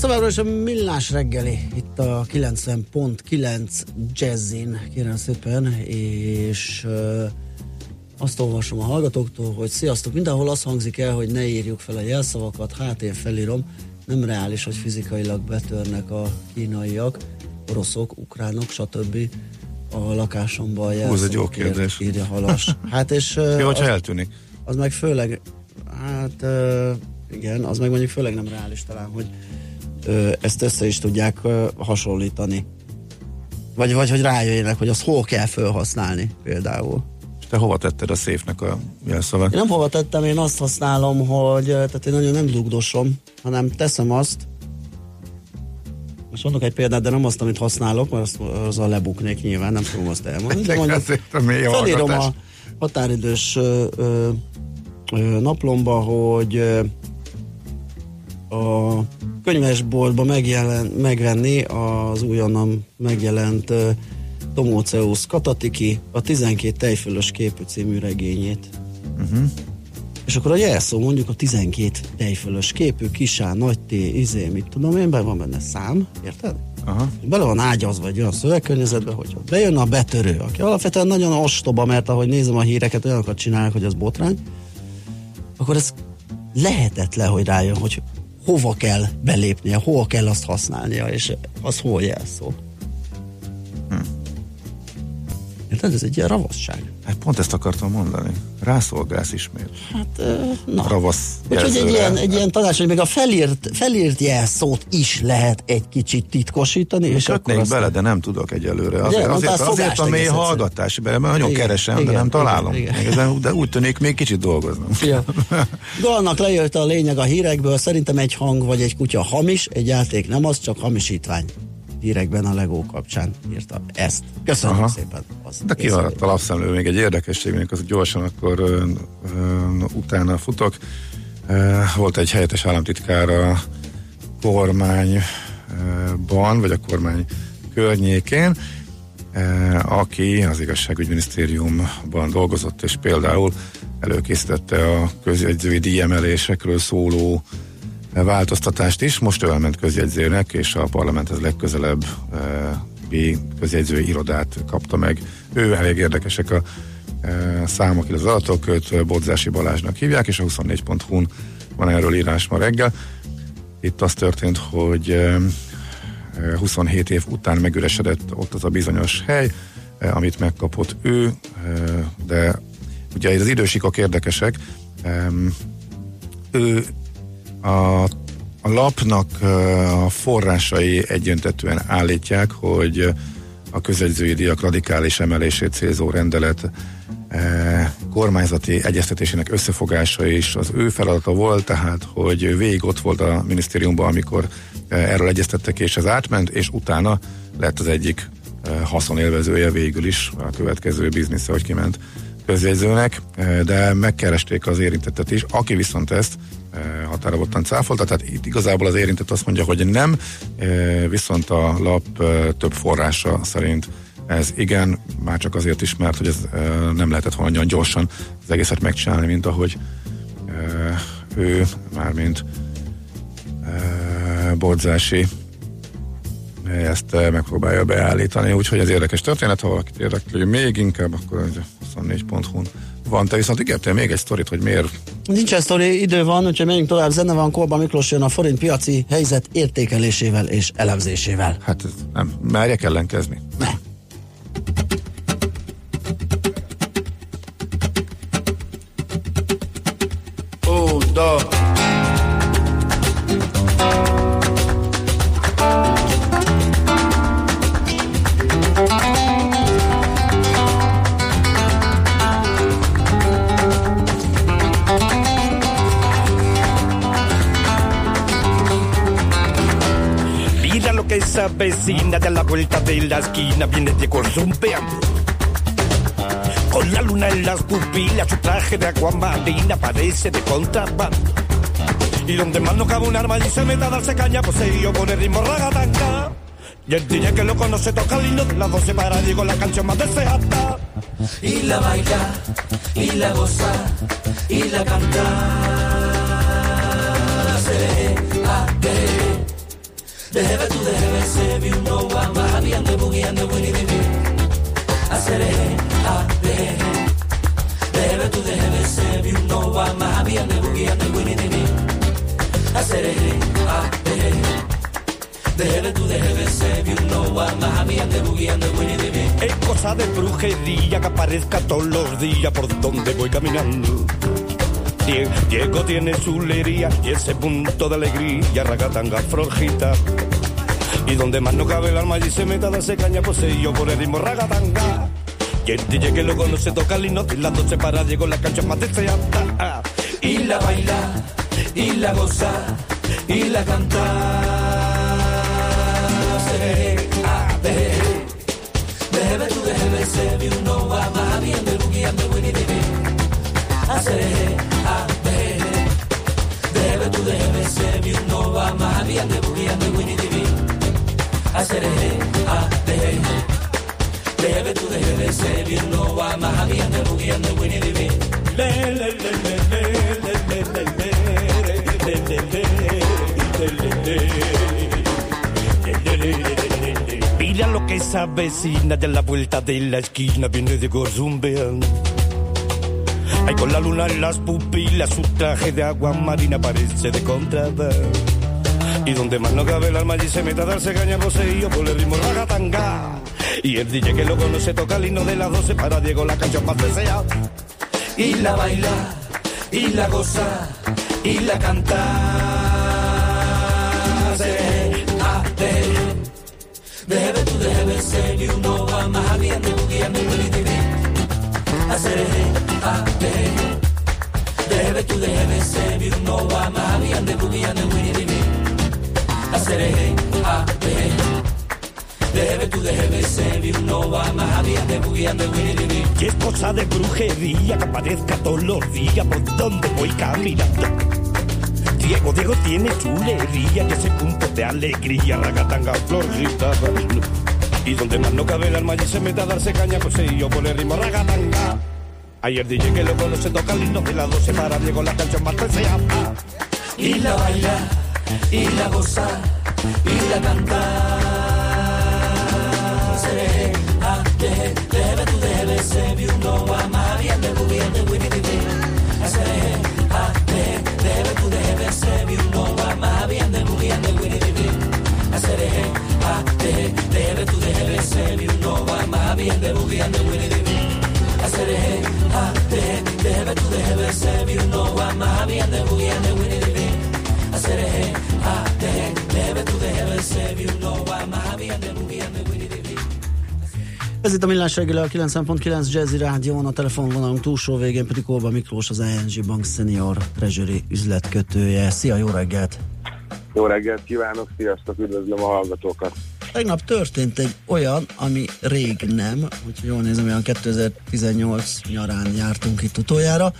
[0.00, 3.82] Ez továbbra is a millás reggeli, itt a 90.9
[4.12, 7.30] Jazzin, kérem szépen, és uh,
[8.18, 12.00] azt olvasom a hallgatóktól, hogy sziasztok, mindenhol azt hangzik el, hogy ne írjuk fel a
[12.00, 13.64] jelszavakat, hát én felírom,
[14.06, 17.16] nem reális, hogy fizikailag betörnek a kínaiak,
[17.70, 19.16] oroszok, ukránok, stb.
[19.92, 22.00] a lakásomba a ez egy jó jelszavakért, kérdés.
[22.00, 22.76] írja Halas.
[22.90, 24.28] Hát és uh, Jó, hogyha az- eltűnik.
[24.64, 25.40] az meg főleg,
[25.90, 26.92] hát ö,
[27.32, 29.26] igen, az meg mondjuk főleg nem reális talán, hogy
[30.40, 31.38] ezt össze is tudják
[31.76, 32.66] hasonlítani.
[33.74, 37.04] Vagy, vagy hogy rájöjjenek, hogy azt hol kell felhasználni például.
[37.48, 39.52] Te hova tetted a széfnek a jelszavat?
[39.52, 44.10] Én nem hova tettem, én azt használom, hogy tehát én nagyon nem dugdosom, hanem teszem
[44.10, 44.48] azt,
[46.30, 49.82] most mondok egy példát, de nem azt, amit használok, mert azt, azzal lebuknék nyilván, nem
[49.92, 50.62] tudom azt elmondani.
[50.62, 51.40] De mondjuk a
[51.70, 52.34] felírom a
[52.78, 54.28] határidős ö, ö,
[55.12, 56.54] ö, naplomba, hogy
[58.50, 58.98] a
[59.44, 63.90] könyvesboltba megjelen, megvenni az újonnan megjelent ö,
[64.54, 68.68] Tomóceusz Katatiki a 12 tejfölös képű című regényét.
[69.18, 69.50] Uh-huh.
[70.26, 74.96] És akkor a jelszó mondjuk a 12 tejfölös képű, kisá, nagy T, izé, mit tudom
[74.96, 76.54] én, be van benne szám, érted?
[76.84, 77.08] Aha.
[77.24, 82.08] Bele van ágyazva egy olyan szövegkörnyezetbe, hogy bejön a betörő, aki alapvetően nagyon ostoba, mert
[82.08, 84.38] ahogy nézem a híreket, olyanokat csinálnak, hogy az botrány,
[85.56, 85.94] akkor ez
[86.54, 88.02] lehetetlen, hogy rájön, hogy
[88.44, 91.32] hova kell belépnie, hol kell azt használnia, és
[91.62, 92.52] az hol jelszó.
[93.88, 94.00] Hm.
[95.72, 95.94] Érted?
[95.94, 96.89] Ez egy ilyen ravasság.
[97.06, 98.30] Hát pont ezt akartam mondani.
[98.62, 99.68] Rászolgálsz ismét.
[99.92, 100.22] Hát,
[100.66, 100.88] na.
[100.88, 105.62] Ravasz Úgyhogy egy ilyen, egy ilyen tanács, hogy még a felírt, felírt jelszót is lehet
[105.66, 109.02] egy kicsit titkosítani, és akkor azt bele, de nem tudok egyelőre.
[109.02, 112.26] Azért, mondtál azért, azért fogást a mély hallgatás, mert nagyon Igen, keresem, de igen, nem
[112.26, 112.74] igen, találom.
[112.74, 112.94] igen.
[112.94, 114.88] Ezen- De úgy tűnik, még kicsit dolgoznom.
[115.02, 115.24] Ja.
[116.02, 120.28] Galnak lejött a lényeg a hírekből, szerintem egy hang vagy egy kutya hamis, egy játék
[120.28, 121.44] nem az, csak hamisítvány.
[122.00, 124.24] Hírekben a Lego kapcsán írta ezt.
[124.44, 124.88] Köszönöm Aha.
[124.88, 125.22] szépen.
[125.42, 128.84] Az De kimaradt a lapszemlő még egy érdekesség, még az gyorsan akkor ö,
[129.34, 130.76] ö, utána futok.
[131.46, 133.62] Ö, volt egy helyettes államtitkár a
[134.42, 135.20] kormányban,
[136.60, 137.24] vagy a kormány
[137.74, 138.56] környékén,
[139.82, 143.52] aki az igazságügyminisztériumban dolgozott, és például
[144.00, 147.42] előkészítette a közjegyzői díjemelésekről szóló
[148.12, 149.18] változtatást is.
[149.18, 155.18] Most ő elment közjegyzőnek, és a parlamenthez legközelebb eh, közjegyzői irodát kapta meg.
[155.52, 156.62] Ő elég érdekesek a
[157.20, 161.28] eh, számok, illetve az adatok, őt Bodzási Balázsnak hívják, és a 24.hu-n
[161.76, 162.92] van erről írás ma reggel.
[163.80, 169.50] Itt az történt, hogy eh, eh, 27 év után megüresedett ott az a bizonyos hely,
[169.98, 171.32] eh, amit megkapott ő, eh,
[172.26, 172.60] de
[173.14, 174.54] ugye az idősikok érdekesek,
[176.50, 176.84] ő
[177.60, 178.02] a,
[178.62, 179.42] a lapnak
[180.04, 183.14] a forrásai egyöntetően állítják, hogy
[183.70, 186.70] a közegyzői díjak radikális emelését célzó rendelet
[187.28, 193.44] e, kormányzati egyeztetésének összefogása is az ő feladata volt, tehát hogy végig ott volt a
[193.46, 194.48] minisztériumban, amikor
[194.88, 197.18] e, erről egyeztettek, és ez átment, és utána
[197.58, 198.28] lett az egyik
[198.64, 201.98] e, haszonélvezője végül is a következő biznisze, hogy kiment
[202.46, 203.22] közjegyzőnek,
[203.64, 206.34] de megkeresték az érintettet is, aki viszont ezt
[207.08, 210.16] határozottan cáfolta, tehát itt igazából az érintett azt mondja, hogy nem,
[211.08, 212.04] viszont a lap
[212.58, 213.88] több forrása szerint
[214.26, 216.48] ez igen, már csak azért is, mert hogy ez
[216.94, 218.08] nem lehetett volna olyan gyorsan
[218.42, 219.78] az egészet megcsinálni, mint ahogy
[221.36, 222.44] ő, mármint
[224.58, 225.26] Borzási
[226.66, 231.60] ezt megpróbálja beállítani, úgyhogy ez érdekes történet, ha valakit érdekli még inkább, akkor az
[231.96, 232.66] 24.hu-n
[233.10, 233.26] van.
[233.26, 234.88] Te viszont ígértél még egy sztorit, hogy miért
[235.24, 237.10] Nincsen sztori, idő van, úgyhogy menjünk tovább.
[237.10, 241.56] Zene van, Kolba Miklós jön a forint piaci helyzet értékelésével és elemzésével.
[241.62, 243.40] Hát nem, merjek ellenkezni.
[243.58, 243.68] Ne.
[250.68, 251.49] Ó, da.
[271.60, 275.00] Se avecina de la vuelta de la esquina, viene Diego rumbeando.
[276.72, 281.18] Con la luna en las pupilas, su traje de aguamarina parece de contrabando.
[282.26, 284.80] Y donde más no cabe un arma y se meta a darse caña, pues se
[284.80, 286.32] yo pone ritmo ragatanga.
[286.88, 289.86] Y el DJ que lo conoce toca el himno las 12 para Diego la canción
[289.86, 290.78] más deseada.
[291.42, 292.34] y la baila,
[292.94, 293.72] y la goza,
[294.48, 295.24] y la canta.
[297.62, 298.14] Seré,
[298.46, 298.66] ah,
[300.32, 303.82] Debe tu debe ser mi uno va más bien de buggy and de winny de
[303.82, 304.00] mí.
[305.10, 306.78] Hacer a de.
[308.30, 311.64] Tu debe ser mi uno va más bien de buggy and de winny de mí.
[312.76, 313.06] Hacer
[313.68, 315.92] a de.
[315.92, 319.26] Tu debe ser mi uno va más bien de buggy and de winny de mí.
[319.40, 324.06] Es cosa de brujería que aparezca todos los días por donde voy caminando.
[325.06, 329.92] Die- Diego tiene su lería y ese punto de alegría, ragatanga flojita.
[331.06, 333.88] Y donde más no cabe el alma y se meta darse caña, pues yo por
[333.90, 335.08] el ritmo ragatanga.
[335.66, 338.26] Y el DJ que lo conoce toca el himno y las dos se para, llegó
[338.26, 339.82] la cancha más deseada.
[340.20, 341.22] y la baila,
[341.74, 342.50] y la goza,
[343.28, 344.04] y la canta.
[346.50, 347.90] Seré, ah, de,
[349.18, 352.52] Dejebe tu dejebe se vi un no va más bien del boogie and the winnie
[352.52, 354.69] the pooh.
[357.00, 359.68] Haceré, ah, de, Dejebe tu dejebe se vi un no va más bien del boogie
[359.70, 360.48] and the winnie the pooh.
[361.54, 361.88] Haceré,
[362.46, 362.96] ah, de,
[364.42, 367.80] Dejebe tu dejebe se vi un no va más bien del boogie and the winnie
[367.80, 368.56] the pooh.
[368.56, 369.82] Le, le, le, le, le,
[370.24, 371.06] le, le, le, le, le,
[371.94, 372.26] le,
[376.16, 376.34] le, le,
[376.76, 377.20] le, le.
[377.38, 381.80] Mira lo que se avecina de la vuelta de la esquina, viene de Gorzumbean.
[383.46, 387.90] Ay, con la luna en las pupilas, su traje de agua marina parece de contrabando.
[389.06, 391.88] Y donde más no cabe el alma allí se mete a darse caña poseído por
[391.88, 393.20] el ritmo ragatanga.
[393.62, 396.36] Y el DJ que lo conoce toca el himno de las 12 para Diego la
[396.36, 397.24] canción más deseada.
[398.16, 399.14] y la baila,
[399.72, 400.68] y la goza,
[401.24, 401.96] y la canta.
[404.36, 410.69] Seré, ah, de, Dejebe tu dejebe se vi un no va más bien de
[411.90, 413.50] hacer hey, ah, de hey.
[414.68, 418.38] Dehebe tu dehebe se bir no wa mavi ande bugi ande wini dibi.
[419.52, 420.14] Hacer hey,
[420.44, 420.64] ah,
[422.34, 426.00] de tu dehebe se bir no wa mavi ande bugi ande wini dibi.
[426.20, 430.86] Y es cosa de brujería que aparezca todos los días por donde voy caminando.
[431.98, 436.88] Diego, Diego tiene chulería que ese punto de alegría, ragatanga, flor, guitarra,
[437.84, 440.36] y donde más no cabe el alma y se mete a darse caña, pues sí,
[440.36, 441.78] yo por el ritmo ragatanga.
[442.42, 445.56] Ayer DJ que lo conoce toca el de la 12 para Diego la canción más
[445.56, 446.34] deseada.
[446.96, 447.88] y la baila,
[448.50, 449.28] y la goza,
[450.04, 450.80] y la canta.
[453.20, 454.48] Seré, ah, de,
[454.96, 456.40] debe tu debe se vi un
[470.00, 470.90] I know where they living.
[471.42, 471.48] I
[472.34, 476.34] ha, they head, they have to the heaven, Sam, you know I'm Miami, I know
[476.38, 476.96] where they living.
[477.52, 478.16] I said,
[478.46, 482.06] ha, they head, they have to the heaven, Sam, you know I'm Miami, I know
[482.06, 482.20] where.
[484.22, 488.50] Ez itt a Millás reggele a 90.9 Jazzy Rádión, a telefonvonalunk túlsó végén pedig Kóba
[488.50, 491.90] Miklós, az ING Bank Senior Treasury üzletkötője.
[491.90, 492.78] Szia, jó reggelt!
[493.54, 496.12] Jó reggelt kívánok, sziasztok, üdvözlöm a hallgatókat!
[496.52, 502.98] Tegnap történt egy olyan, ami rég nem, hogyha jól nézem, olyan 2018 nyarán jártunk itt
[502.98, 503.52] utoljára,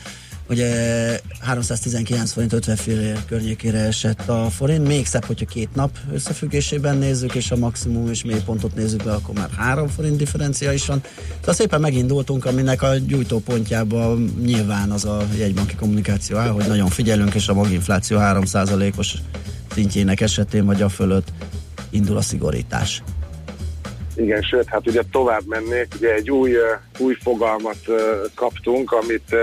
[0.49, 6.97] ugye 319 forint 50 fillér környékére esett a forint, még szebb, hogyha két nap összefüggésében
[6.97, 11.01] nézzük, és a maximum és mélypontot nézzük be, akkor már 3 forint differencia is van.
[11.41, 17.35] Tehát szépen megindultunk, aminek a gyújtópontjában nyilván az a jegybanki kommunikáció áll, hogy nagyon figyelünk,
[17.35, 19.15] és a maginfláció 3%-os
[19.75, 21.33] szintjének esetén vagy a fölött
[21.91, 23.03] indul a szigorítás.
[24.17, 26.57] Igen, sőt, hát ugye tovább mennék, ugye egy új,
[26.99, 27.79] új fogalmat
[28.35, 29.37] kaptunk, amit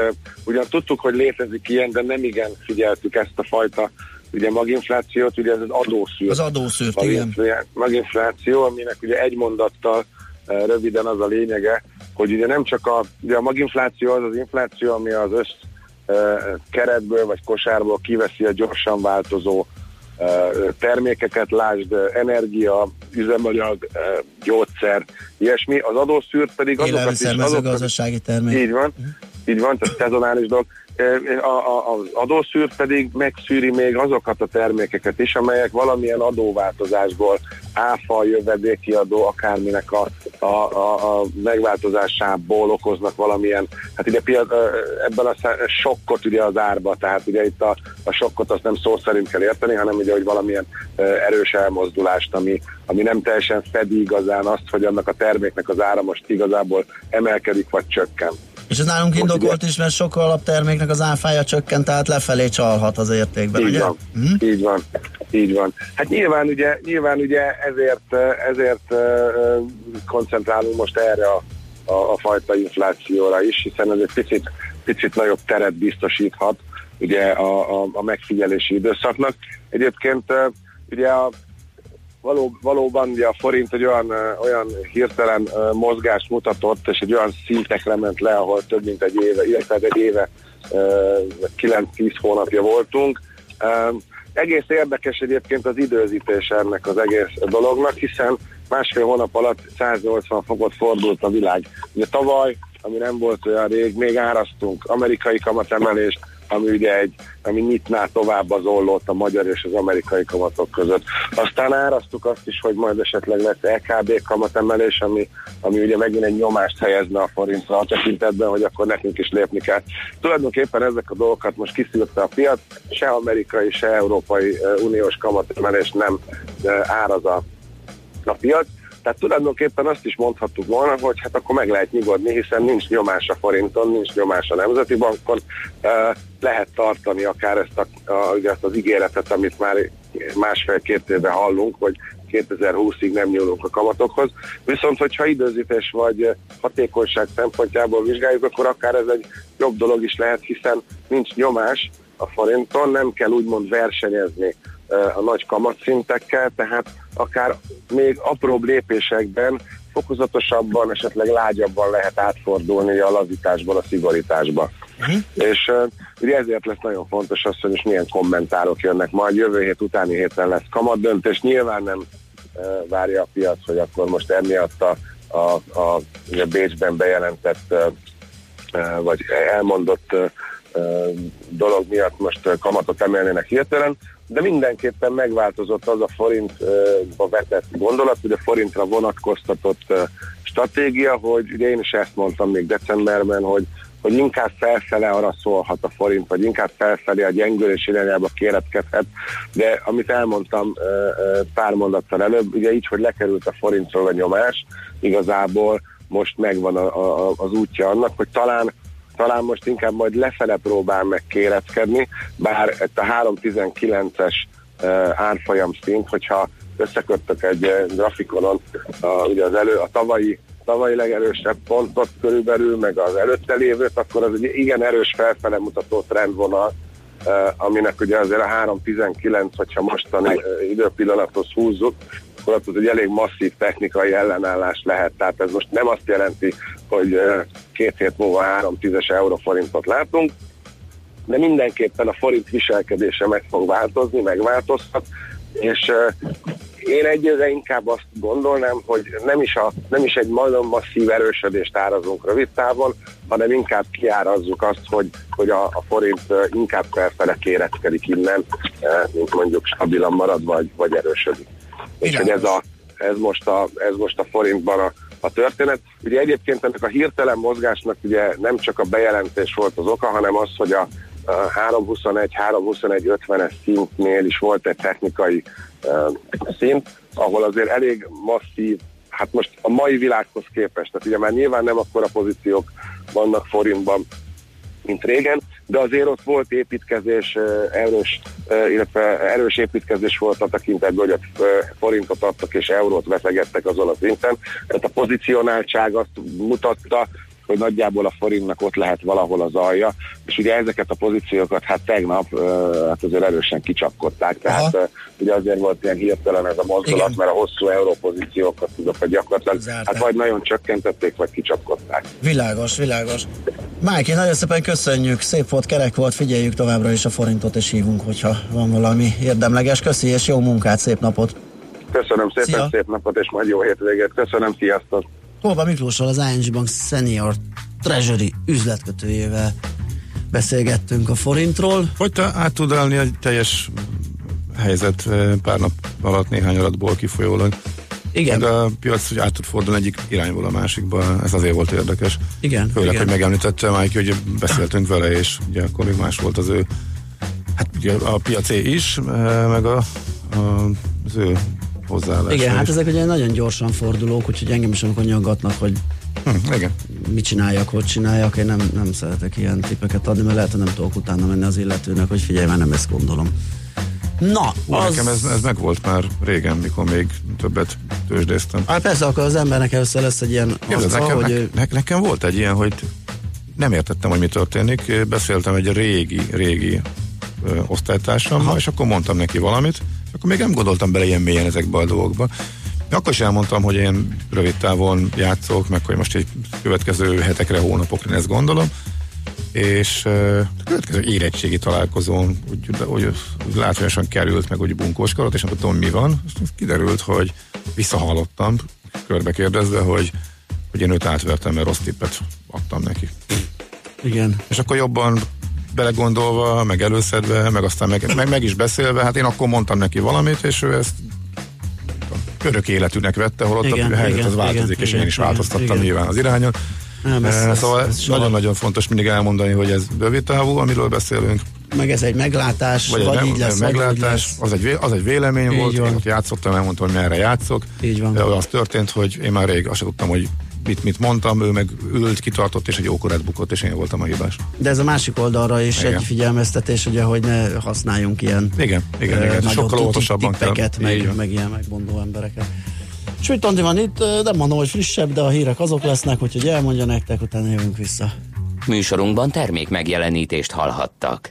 [0.45, 3.91] ugyan tudtuk, hogy létezik ilyen, de nem igen figyeltük ezt a fajta
[4.31, 6.31] ugye maginflációt, ugye ez az adószűrt.
[6.31, 7.33] Az adószűrt, igen.
[7.35, 10.05] Maginfl- Maginfláció, aminek ugye egy mondattal
[10.45, 11.83] röviden az a lényege,
[12.13, 15.51] hogy ugye nem csak a, ugye a maginfláció az az infláció, ami az össz
[16.69, 19.65] keretből vagy kosárból kiveszi a gyorsan változó
[20.79, 23.87] termékeket, lásd energia, üzemanyag,
[24.43, 25.05] gyógyszer,
[25.37, 25.79] ilyesmi.
[25.79, 27.21] Az adószűrt pedig azokat is...
[27.21, 28.57] Azokat, mezőgazdasági termék.
[28.57, 28.93] így van,
[29.47, 30.65] így van, tehát szezonális dolog.
[31.41, 37.39] A, az adószűr pedig megszűri még azokat a termékeket is, amelyek valamilyen adóváltozásból,
[37.73, 40.07] áfa, jövedéki adó, akárminek a,
[40.39, 40.45] a,
[40.75, 44.47] a, a megváltozásából okoznak valamilyen, hát ugye piac,
[45.09, 45.35] ebben a
[45.81, 49.41] sokkot ugye az árba, tehát ugye itt a, a sokkot azt nem szó szerint kell
[49.41, 50.67] érteni, hanem ugye, hogy valamilyen
[51.27, 56.01] erős elmozdulást, ami, ami nem teljesen fedi igazán azt, hogy annak a terméknek az ára
[56.01, 58.31] most igazából emelkedik vagy csökken.
[58.67, 62.97] És ez nálunk Most indokolt is, mert sok alapterméknek az áfája csökkent, tehát lefelé csalhat
[62.97, 63.79] az értékben, Így ugye?
[63.79, 63.97] van,
[64.41, 64.83] így van,
[65.31, 65.73] így van.
[65.95, 68.13] Hát nyilván ugye, nyilván ugye ezért,
[68.49, 68.93] ezért
[70.07, 71.43] koncentrálunk most erre a,
[71.91, 74.51] a, a fajta inflációra is, hiszen ez egy picit,
[74.83, 76.59] picit nagyobb teret biztosíthat
[76.97, 79.33] ugye a, a, a megfigyelési időszaknak.
[79.69, 80.33] Egyébként
[80.89, 81.29] ugye a
[82.27, 87.95] való, valóban ugye a forint egy olyan, olyan hirtelen mozgást mutatott, és egy olyan szintekre
[87.95, 90.29] ment le, ahol több mint egy éve, illetve egy éve
[90.71, 91.17] ö,
[91.57, 93.21] 9-10 hónapja voltunk.
[94.33, 98.37] Egész érdekes egyébként az időzítés ennek az egész dolognak, hiszen
[98.69, 101.67] másfél hónap alatt 180 fokot fordult a világ.
[101.93, 107.13] Ugye tavaly, ami nem volt olyan rég, még árasztunk amerikai kamatemelést, ami ugye egy,
[107.43, 111.03] ami nyitná tovább az ollót a magyar és az amerikai kamatok között.
[111.35, 115.29] Aztán árasztuk azt is, hogy majd esetleg lesz EKB kamatemelés, ami,
[115.61, 119.59] ami ugye megint egy nyomást helyezne a forintra a tekintetben, hogy akkor nekünk is lépni
[119.59, 119.81] kell.
[120.21, 122.59] Tulajdonképpen ezek a dolgokat most kiszűrte a piac,
[122.89, 126.19] se amerikai, se európai uniós kamatemelés nem
[126.83, 127.41] áraz a,
[128.25, 128.67] a piac.
[129.07, 133.27] Tehát tulajdonképpen azt is mondhattuk volna, hogy hát akkor meg lehet nyugodni, hiszen nincs nyomás
[133.27, 135.39] a forinton, nincs nyomás a Nemzeti Bankon,
[135.81, 139.75] eh, lehet tartani akár ezt, a, a, ugye ezt az ígéretet, amit már
[140.35, 141.95] másfél-két éve hallunk, hogy
[142.31, 144.31] 2020-ig nem nyúlunk a kamatokhoz.
[144.65, 146.29] Viszont, hogyha időzítés vagy
[146.61, 149.25] hatékonyság szempontjából vizsgáljuk, akkor akár ez egy
[149.57, 154.55] jobb dolog is lehet, hiszen nincs nyomás a forinton, nem kell úgymond versenyezni
[155.15, 157.55] a nagy kamatszintekkel, tehát akár
[157.93, 159.61] még apróbb lépésekben
[159.93, 164.69] fokozatosabban, esetleg lágyabban lehet átfordulni a lazításból a szigorításba.
[164.99, 165.15] Uh-huh.
[165.33, 165.87] És uh,
[166.21, 169.35] ugye ezért lesz nagyon fontos az, hogy most milyen kommentárok jönnek majd.
[169.35, 171.41] Jövő hét utáni héten lesz kamatdöntés.
[171.41, 174.95] Nyilván nem uh, várja a piac, hogy akkor most emiatt a,
[175.37, 175.99] a, a
[176.31, 177.79] ugye Bécsben bejelentett uh,
[178.73, 179.19] uh, vagy
[179.51, 180.31] elmondott uh,
[181.49, 183.97] dolog miatt most kamatot emelnének hirtelen,
[184.27, 189.93] de mindenképpen megváltozott az a forintba vetett gondolat, hogy a forintra vonatkoztatott
[190.43, 193.65] stratégia, hogy ugye én is ezt mondtam még decemberben, hogy
[194.01, 199.05] hogy inkább felfele arra szólhat a forint, vagy inkább felfelé a gyengülés irányába kéretkedhet,
[199.53, 200.73] de amit elmondtam
[201.53, 204.65] pár mondattal előbb, ugye így, hogy lekerült a forintról a nyomás,
[204.99, 208.73] igazából most megvan a, a, az útja annak, hogy talán
[209.17, 214.33] talán most inkább majd lefele próbál meg kéreckedni, bár itt a 3.19-es
[214.81, 218.61] uh, árfolyam szint, hogyha összeköttök egy grafikonon
[219.01, 224.23] a, ugye az elő, a tavalyi tavalyi legerősebb pontot körülbelül, meg az előtte lévőt, akkor
[224.23, 226.73] az egy igen erős felfele mutató trendvonal,
[227.57, 230.41] aminek ugye azért a 3.19, hogyha mostani
[230.71, 231.93] időpillanathoz húzzuk,
[232.47, 235.11] akkor az egy elég masszív technikai ellenállás lehet.
[235.17, 236.53] Tehát ez most nem azt jelenti,
[236.89, 237.19] hogy
[237.73, 240.31] két hét múlva 3.10-es euróforintot látunk,
[241.25, 245.05] de mindenképpen a forint viselkedése meg fog változni, megváltozhat,
[245.53, 245.91] és
[246.77, 251.77] én egyre inkább azt gondolnám, hogy nem is, a, nem is egy nagyon masszív erősödést
[251.77, 252.93] árazunk rövid távon,
[253.27, 258.45] hanem inkább kiárazzuk azt, hogy, hogy a, a forint inkább felfele kéreckedik innen,
[259.11, 261.47] mint mondjuk stabilan marad, vagy, vagy erősödik.
[261.99, 262.63] És hogy ez, a,
[262.97, 265.79] ez, most a, ez most a forintban a, a történet.
[266.03, 270.35] Ugye egyébként ennek a hirtelen mozgásnak ugye nem csak a bejelentés volt az oka, hanem
[270.35, 270.87] az, hogy a,
[271.25, 275.43] a 321-321-50-es szintnél is volt egy technikai
[275.83, 276.17] uh,
[276.59, 278.79] szint, ahol azért elég masszív,
[279.09, 282.71] hát most a mai világhoz képest, tehát ugye már nyilván nem akkora pozíciók
[283.13, 284.05] vannak forintban,
[284.85, 287.37] mint régen, de azért ott volt építkezés,
[287.71, 288.21] erős,
[288.71, 291.43] illetve erős építkezés volt a tekintetben, hogy a
[291.79, 294.37] forintot adtak és eurót veszegettek azon a szinten.
[294.67, 297.07] Tehát a pozicionáltság azt mutatta,
[297.47, 299.91] hogy nagyjából a forintnak ott lehet valahol az alja,
[300.25, 302.39] és ugye ezeket a pozíciókat hát tegnap
[302.87, 304.81] hát azért erősen kicsapkodták, tehát uh,
[305.17, 307.13] ugye azért volt ilyen hirtelen ez a mozdulat, Igen.
[307.17, 309.93] mert a hosszú európozíciókat tudok, hogy gyakorlatilag Zárták.
[309.93, 312.05] hát vagy nagyon csökkentették, vagy kicsapkodták.
[312.19, 313.23] Világos, világos.
[313.79, 318.01] Májki, nagyon szépen köszönjük, szép volt, kerek volt, figyeljük továbbra is a forintot, és hívunk,
[318.01, 319.81] hogyha van valami érdemleges.
[319.81, 321.35] Köszi, és jó munkát, szép napot!
[321.91, 322.67] Köszönöm szépen, Szia.
[322.71, 324.11] szép napot, és majd jó hétvégét.
[324.15, 325.03] Köszönöm, sziasztok!
[325.41, 327.33] Holba Miklóssal, az ING Bank Senior
[327.81, 329.51] Treasury üzletkötőjével
[330.31, 331.89] beszélgettünk a forintról.
[331.97, 333.69] Hogy te át tud állni egy teljes
[334.57, 335.71] helyzet eh, pár nap
[336.01, 337.53] alatt, néhány adatból kifolyólag.
[338.17, 338.39] Igen.
[338.39, 342.17] Meg a piac hogy át tud fordulni egyik irányból a másikba, ez azért volt érdekes.
[342.39, 343.01] Igen, Főleg, igen.
[343.01, 346.65] hogy megemlítette Mike, hogy beszéltünk vele, és ugye akkor még más volt az ő,
[347.55, 348.99] hát ugye a piacé is,
[349.49, 349.77] meg a,
[350.35, 350.65] a,
[351.05, 351.37] az ő
[351.87, 352.69] hozzáállása Igen, hát is.
[352.69, 355.73] ezek ugye nagyon gyorsan fordulók, úgyhogy engem is amikor nyaggatnak, hogy
[356.23, 356.71] hm, igen.
[357.09, 360.73] mit csináljak, hogy csináljak, én nem, nem szeretek ilyen tippeket adni, mert lehet, hogy nem
[360.73, 363.29] tudok utána menni az illetőnek, hogy figyelj, már nem ezt gondolom.
[364.19, 364.95] Na, Hú, az...
[364.95, 367.07] Nekem ez, ez megvolt már régen, mikor még
[367.37, 367.77] többet
[368.07, 368.63] tőzsdéztem.
[368.67, 371.67] Hát persze, akkor az embernek először lesz egy ilyen Képzeld, arca, nekem, hogy ne, ne,
[371.69, 372.73] nekem volt egy ilyen, hogy
[373.55, 375.05] nem értettem, hogy mi történik.
[375.07, 376.81] Beszéltem egy régi, régi
[377.43, 379.81] ö, osztálytársammal, és akkor mondtam neki valamit,
[380.13, 382.27] akkor még nem gondoltam bele ilyen mélyen ezekbe a dolgokba.
[382.91, 386.27] Akkor is elmondtam, hogy én rövid távon játszok, meg hogy most egy
[386.61, 388.71] következő hetekre, hónapokra én ezt gondolom,
[389.51, 393.05] és a következő érettségi találkozón úgy, úgy,
[393.47, 396.21] úgy látványosan került, meg úgy bunkóskodott, és nem tudtam, mi van.
[396.25, 397.33] És kiderült, hogy
[397.75, 398.55] visszahallottam,
[399.07, 400.11] körbe kérdezve, hogy,
[400.71, 403.09] hogy én őt átvertem, mert rossz tippet adtam neki.
[404.03, 404.35] Igen.
[404.47, 405.19] És akkor jobban
[405.75, 409.99] belegondolva, meg előszedve, meg aztán meg, meg, meg is beszélve, hát én akkor mondtam neki
[409.99, 410.95] valamit, és ő ezt
[412.43, 415.13] örök életűnek vette, holott Igen, a helyzet igen, az változik, igen, és én igen, is
[415.13, 415.77] igen, változtattam igen.
[415.77, 416.53] nyilván az irányon.
[417.03, 420.87] Nem, ez- Eh, ez- szóval ez nagyon-nagyon fontos mindig elmondani, hogy ez rövid távú, amiről
[420.87, 421.41] beszélünk.
[421.75, 424.35] Meg ez egy meglátás, vagy, Vagy, egy így lesz, meglátás, vagy lesz.
[424.39, 425.87] az egy, az egy vélemény Így volt, van.
[425.89, 427.65] én ott játszottam, elmondtam, hogy merre játszok.
[427.81, 428.13] Így van.
[428.13, 430.27] De az történt, hogy én már rég azt tudtam, hogy
[430.65, 434.05] mit, mit mondtam, ő meg ült, kitartott, és egy ókorát bukott, és én voltam a
[434.05, 434.35] hibás.
[434.57, 435.93] De ez a másik oldalra is Igen.
[435.93, 439.41] egy figyelmeztetés, ugye, hogy ne használjunk ilyen Igen, igen, ö, igen.
[439.41, 440.51] Sokkal óvatosabban kell.
[440.81, 442.45] meg, meg ilyen megmondó embereket.
[443.21, 446.85] Sőt, Andi van itt, nem mondom, hogy frissebb, de a hírek azok lesznek, úgyhogy elmondja
[446.85, 448.13] nektek, utána jövünk vissza.
[448.67, 451.25] Műsorunkban termék megjelenítést hallhattak.